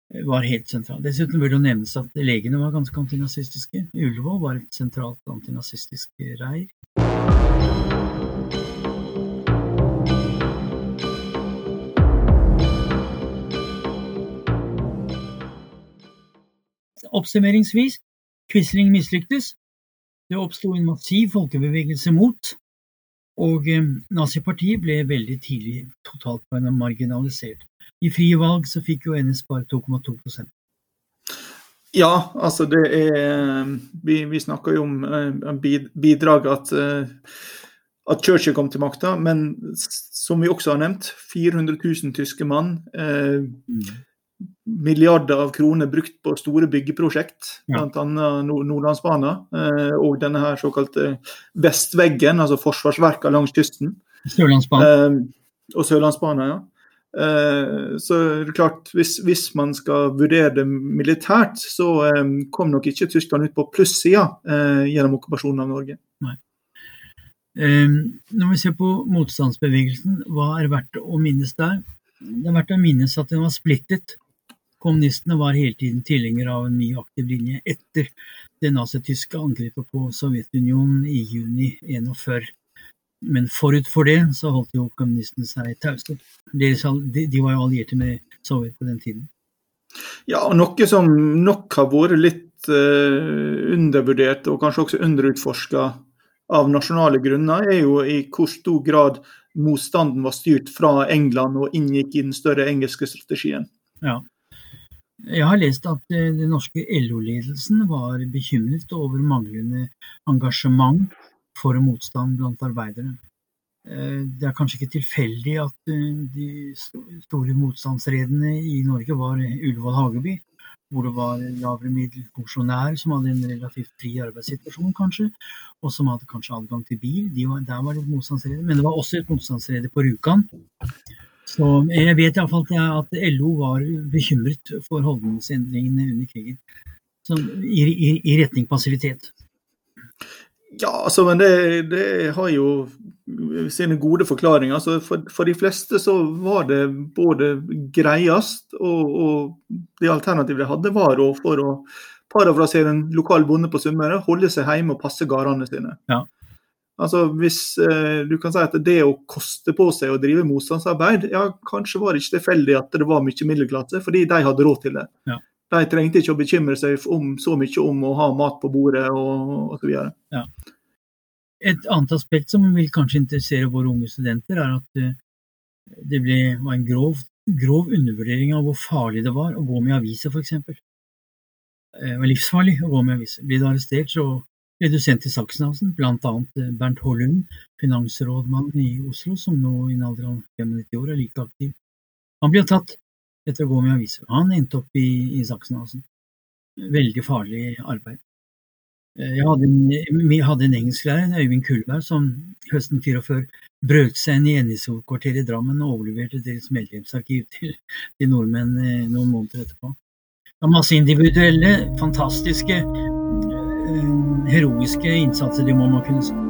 eh, 0.09 0.23
var 0.25 0.47
helt 0.49 0.65
sentrale. 0.71 1.03
Dessuten 1.05 1.37
bør 1.37 1.53
det 1.53 1.59
nevnes 1.67 1.93
at 2.01 2.09
legene 2.17 2.57
var 2.57 2.73
ganske 2.73 2.97
antinazistiske. 3.03 3.83
Ullevål 3.93 4.41
var 4.41 4.57
et 4.63 4.73
sentralt 4.73 5.21
antinazistisk 5.29 6.09
reir. 6.41 6.71
oppsummeringsvis, 17.15 18.01
Quisling 18.51 18.89
mislyktes. 18.91 19.53
Det 20.29 20.37
oppsto 20.37 20.73
en 20.73 20.89
massiv 20.89 21.29
folkebevegelse 21.37 22.11
mot, 22.11 22.55
og 23.41 23.67
eh, 23.67 23.87
nazipartiet 24.15 24.81
ble 24.83 25.01
veldig 25.07 25.39
tidlig 25.43 25.85
totalt 26.07 26.43
marginalisert. 26.71 27.65
I 28.01 28.11
frie 28.11 28.37
valg 28.39 28.67
så 28.67 28.81
fikk 28.83 29.07
jo 29.09 29.15
NS 29.15 29.45
bare 29.47 29.65
2,2% 29.71 30.49
Ja, 31.95 32.31
altså 32.35 32.65
det 32.67 32.81
er 32.91 33.69
Vi, 34.03 34.25
vi 34.27 34.39
snakker 34.39 34.75
jo 34.75 34.83
om 34.83 35.03
uh, 35.03 35.53
bidrag 35.95 36.47
at, 36.51 36.73
uh, 36.75 37.07
at 38.11 38.25
Churchill 38.25 38.55
kom 38.55 38.69
til 38.69 38.83
makta, 38.83 39.15
men 39.15 39.75
som 39.75 40.41
vi 40.41 40.51
også 40.51 40.75
har 40.75 40.81
nevnt, 40.81 41.07
400 41.31 41.77
000 41.83 42.13
tyske 42.13 42.45
mann. 42.45 42.79
Eh, 42.93 43.47
mm 43.67 43.95
milliarder 44.65 45.43
av 45.45 45.51
kroner 45.55 45.87
brukt 45.89 46.15
på 46.25 46.33
store 46.39 46.67
byggeprosjekt, 46.71 47.51
ja. 47.71 47.83
bl.a. 47.85 48.05
Nordlandsbanen 48.45 49.45
eh, 49.55 49.93
og 49.97 50.17
denne 50.21 50.41
her 50.41 50.59
såkalte 50.59 51.15
vestveggen, 51.61 52.41
altså 52.43 52.57
forsvarsverka 52.61 53.31
langs 53.33 53.53
kysten. 53.55 53.93
Sørlandsbanen. 54.33 55.19
Eh, 55.19 55.77
og 55.77 55.87
Sørlandsbanen, 55.87 56.49
ja. 56.49 56.61
Eh, 57.15 57.95
så 58.01 58.17
det 58.19 58.49
er 58.49 58.57
klart, 58.57 58.89
hvis, 58.97 59.17
hvis, 59.23 59.47
man 59.55 59.73
skal 59.77 60.11
vurdere 60.19 60.51
det 60.57 60.65
militært, 60.67 61.61
så 61.61 61.89
eh, 62.09 62.23
kom 62.51 62.73
nok 62.73 62.89
ikke 62.91 63.09
Tyskland 63.11 63.47
ut 63.47 63.55
på 63.55 63.69
plussida 63.75 64.27
gjennom 64.89 65.19
okkupasjonen 65.19 65.63
av 65.65 65.71
Norge. 65.71 65.99
Nei. 66.25 66.37
Når 67.55 68.49
vi 68.51 68.57
ser 68.59 68.73
på 68.75 68.89
motstandsbevegelsen, 69.07 70.25
hva 70.27 70.57
er 70.59 70.67
verdt 70.73 70.97
å 70.99 71.19
minnes 71.21 71.53
der? 71.55 71.77
Det 72.19 72.49
er 72.49 72.57
verdt 72.57 72.73
å 72.75 72.79
minnes 72.81 73.13
at 73.21 73.31
den 73.31 73.45
var 73.45 73.53
splittet 73.53 74.17
Kommunistene 74.85 75.37
var 75.39 75.57
hele 75.57 75.73
tiden 75.73 76.03
tilhengere 76.05 76.53
av 76.53 76.67
en 76.67 76.77
ny 76.77 76.91
aktiv 77.01 77.25
linje 77.25 77.61
etter 77.65 78.11
det 78.61 78.69
nazityske 78.75 79.39
angrepet 79.39 79.87
på 79.89 80.11
Sovjetunionen 80.13 81.07
i 81.09 81.23
juni 81.23 81.71
1941. 81.81 82.51
Men 83.25 83.47
forut 83.49 83.87
for 83.89 84.05
det 84.05 84.19
så 84.37 84.51
holdt 84.53 84.75
jo 84.77 84.91
kommunistene 84.93 85.47
seg 85.49 85.71
tause. 85.81 86.19
De, 86.53 86.75
de 87.25 87.41
var 87.41 87.55
jo 87.55 87.63
allierte 87.65 87.97
med 87.97 88.21
Sovjet 88.45 88.77
på 88.77 88.85
den 88.85 88.99
tiden. 89.01 89.23
Ja, 90.29 90.43
og 90.43 90.53
noe 90.59 90.87
som 90.89 91.09
nok 91.41 91.73
har 91.79 91.89
vært 91.89 92.19
litt 92.19 92.69
uh, 92.69 93.73
undervurdert 93.73 94.45
og 94.51 94.59
kanskje 94.61 94.85
også 94.85 95.01
underutforska 95.07 95.87
av 96.53 96.69
nasjonale 96.69 97.17
grunner, 97.23 97.65
er 97.73 97.81
jo 97.81 98.03
i 98.05 98.19
hvor 98.29 98.49
stor 98.51 98.83
grad 98.85 99.17
motstanden 99.57 100.21
var 100.25 100.35
styrt 100.35 100.69
fra 100.69 101.07
England 101.09 101.57
og 101.57 101.73
inngikk 101.73 102.13
i 102.13 102.25
den 102.27 102.35
større 102.37 102.67
engelske 102.69 103.09
strategien. 103.09 103.65
Ja. 104.05 104.19
Jeg 105.23 105.47
har 105.47 105.57
lest 105.57 105.85
at 105.87 106.01
eh, 106.11 106.33
den 106.35 106.51
norske 106.51 106.83
LO-ledelsen 106.83 107.85
var 107.87 108.19
bekymret 108.33 108.91
over 108.93 109.21
manglende 109.23 109.87
engasjement 110.27 111.13
for 111.55 111.79
motstand 111.79 112.35
blant 112.37 112.63
arbeidere. 112.67 113.13
Eh, 113.87 114.25
det 114.27 114.49
er 114.49 114.57
kanskje 114.57 114.81
ikke 114.81 114.97
tilfeldig 114.97 115.55
at 115.63 115.93
eh, 115.93 116.19
de 116.35 116.49
store 116.75 117.55
motstandsredene 117.55 118.57
i 118.59 118.81
Norge 118.83 119.15
var 119.15 119.39
Ullevål 119.39 119.95
Hageby, 120.01 120.35
hvor 120.91 121.07
det 121.07 121.15
var 121.15 121.39
lavere 121.39 121.93
middelfunksjonær 121.95 122.99
som 122.99 123.15
hadde 123.15 123.31
en 123.31 123.53
relativt 123.55 123.95
fri 123.95 124.17
arbeidssituasjon, 124.25 124.93
kanskje, 124.99 125.29
og 125.81 125.95
som 125.95 126.11
hadde 126.11 126.27
kanskje 126.27 126.59
adgang 126.59 126.83
til 126.85 126.99
bil. 126.99 127.31
De 127.31 127.47
var, 127.49 127.63
der 127.63 127.87
var 127.87 127.95
det 127.95 128.03
motstandsrede. 128.09 128.61
Men 128.61 128.77
det 128.81 128.85
var 128.85 128.99
også 128.99 129.21
et 129.21 129.31
motstandsrede 129.31 129.89
på 129.95 130.03
Rjukan, 130.03 130.43
så 131.45 131.69
jeg 131.93 132.17
vet 132.17 132.37
iallfall 132.37 132.65
at 132.73 133.15
LO 133.37 133.53
var 133.61 133.83
bekymret 134.11 134.75
for 134.87 135.05
holdningsendringene 135.05 136.11
under 136.13 136.29
krigen. 136.31 136.59
Så, 137.25 137.37
i, 137.63 137.81
i, 137.89 138.09
i, 138.21 138.37
retning 138.41 138.67
passivitet. 138.69 139.31
Ja, 140.77 140.91
altså, 141.05 141.23
men 141.25 141.39
det, 141.39 141.49
det 141.89 142.33
har 142.35 142.49
jo 142.53 142.87
sine 143.73 143.97
gode 143.97 144.27
forklaringer. 144.29 144.75
Altså, 144.77 144.99
for, 145.01 145.23
for, 145.33 145.47
de 145.47 145.55
fleste 145.57 145.99
så 146.01 146.17
var 146.43 146.67
det 146.69 146.83
både 147.15 147.55
greiest, 147.95 148.67
og, 148.77 149.15
og 149.15 149.79
det 150.01 150.11
alternativet 150.13 150.65
de 150.65 150.69
hadde, 150.69 150.93
var 150.93 151.21
å, 151.21 151.31
for 151.39 151.61
å 151.63 151.71
parafrasere 152.35 152.91
en 152.91 153.03
lokal 153.15 153.47
bonde 153.47 153.71
på 153.71 153.81
Sunnmøre, 153.81 154.21
holde 154.27 154.51
seg 154.51 154.67
hjemme 154.69 154.97
og 154.97 155.01
passe 155.01 155.25
gårdene 155.29 155.67
sine. 155.69 155.95
Ja. 156.11 156.25
Altså 156.95 157.25
hvis 157.35 157.59
eh, 157.83 158.21
du 158.23 158.37
kan 158.39 158.53
si 158.55 158.61
at 158.61 158.75
Det 158.79 159.01
å 159.03 159.17
koste 159.27 159.73
på 159.75 159.89
seg 159.91 160.13
å 160.13 160.19
drive 160.21 160.45
motstandsarbeid, 160.47 161.27
ja, 161.33 161.49
kanskje 161.67 161.99
var 161.99 162.15
det 162.15 162.23
ikke 162.23 162.37
tilfeldig 162.37 162.77
at 162.79 162.95
det 162.95 163.07
var 163.09 163.25
mye 163.25 163.49
middelklasse, 163.49 163.99
fordi 164.05 164.23
de 164.29 164.39
hadde 164.45 164.67
råd 164.67 164.79
til 164.85 164.95
det. 164.95 165.03
Ja. 165.27 165.41
De 165.75 165.81
trengte 165.91 166.21
ikke 166.21 166.35
å 166.35 166.39
bekymre 166.39 166.77
seg 166.79 167.03
om, 167.11 167.35
så 167.41 167.57
mye 167.59 167.83
om 167.83 168.07
å 168.07 168.13
ha 168.21 168.29
mat 168.37 168.61
på 168.61 168.71
bordet 168.71 169.09
og 169.09 169.75
osv. 169.75 169.91
Ja. 169.91 170.45
Et 171.65 171.87
annet 171.91 172.15
aspekt 172.15 172.53
som 172.53 172.67
vil 172.75 172.87
kanskje 172.93 173.23
interessere 173.23 173.71
våre 173.73 173.89
unge 173.91 174.07
studenter, 174.11 174.61
er 174.61 174.75
at 174.77 175.01
uh, 175.01 175.13
det 176.05 176.21
ble, 176.23 176.39
var 176.61 176.77
en 176.77 176.87
grov, 176.87 177.23
grov, 177.59 177.89
undervurdering 177.93 178.53
av 178.55 178.67
hvor 178.67 178.77
farlig 178.79 179.25
det 179.25 179.33
var 179.35 179.57
å 179.57 179.65
gå 179.65 179.81
med 179.81 179.97
aviser, 179.97 180.31
f.eks. 180.31 180.53
Eh, 180.61 180.75
det 182.11 182.19
var 182.21 182.29
livsfarlig 182.29 182.77
å 182.83 182.91
gå 182.91 183.01
med 183.03 183.19
aviser. 183.19 183.45
Blir 183.47 183.61
du 183.61 183.67
arrestert, 183.69 184.13
så 184.13 184.43
ble 184.79 184.89
i 185.25 185.31
Sachsenhausen, 185.31 185.93
annet 185.99 186.57
eh, 186.59 186.71
Bernt 186.71 186.99
Hollund, 186.99 187.45
finansrådmann 187.79 188.71
i 188.75 188.99
Oslo, 189.07 189.35
som 189.39 189.61
nå 189.61 189.89
i 189.89 189.95
en 189.95 190.03
alder 190.03 190.27
av 190.33 190.41
95 190.59 190.99
år 190.99 191.11
er 191.13 191.19
like 191.21 191.41
aktiv. 191.41 191.73
Han 192.43 192.51
ble 192.51 192.65
tatt 192.67 192.97
etter 193.47 193.65
å 193.65 193.71
gå 193.71 193.81
med 193.85 193.95
aviser. 193.95 194.25
Han 194.29 194.51
endte 194.51 194.81
opp 194.81 194.99
i, 194.99 195.39
i 195.39 195.45
Sachsenhausen. 195.47 196.03
Veldig 196.75 197.23
farlig 197.23 197.63
arbeid. 197.85 198.19
Eh, 199.19 199.37
jeg 199.39 199.47
hadde 199.47 199.69
en, 199.69 200.27
vi 200.27 200.41
hadde 200.43 200.67
en 200.67 200.77
engelsklærer, 200.81 201.39
Øyvind 201.39 201.63
Kullberg, 201.63 202.03
som 202.03 202.29
høsten 202.73 203.03
44 203.05 203.45
brøt 203.85 204.19
seg 204.19 204.41
inn 204.41 204.49
i 204.49 204.59
NSO-kvarteret 204.73 205.43
i 205.43 205.47
Drammen 205.47 205.83
og 205.85 205.99
overleverte 205.99 206.43
deres 206.43 206.71
medlemsarkiv 206.73 207.45
til, 207.53 207.75
til 208.19 208.33
nordmenn 208.33 208.75
eh, 208.81 209.03
noen 209.07 209.31
måneder 209.31 209.63
etterpå. 209.63 209.95
Det 210.55 210.63
var 210.67 210.79
masse 210.79 210.95
individuelle, 210.99 211.77
fantastiske 211.99 212.81
heroiske 214.47 215.17
innsatser, 215.17 215.65
det 215.65 215.75
må 215.77 215.89
man 215.89 216.03
kunne 216.07 216.23
si. 216.23 216.44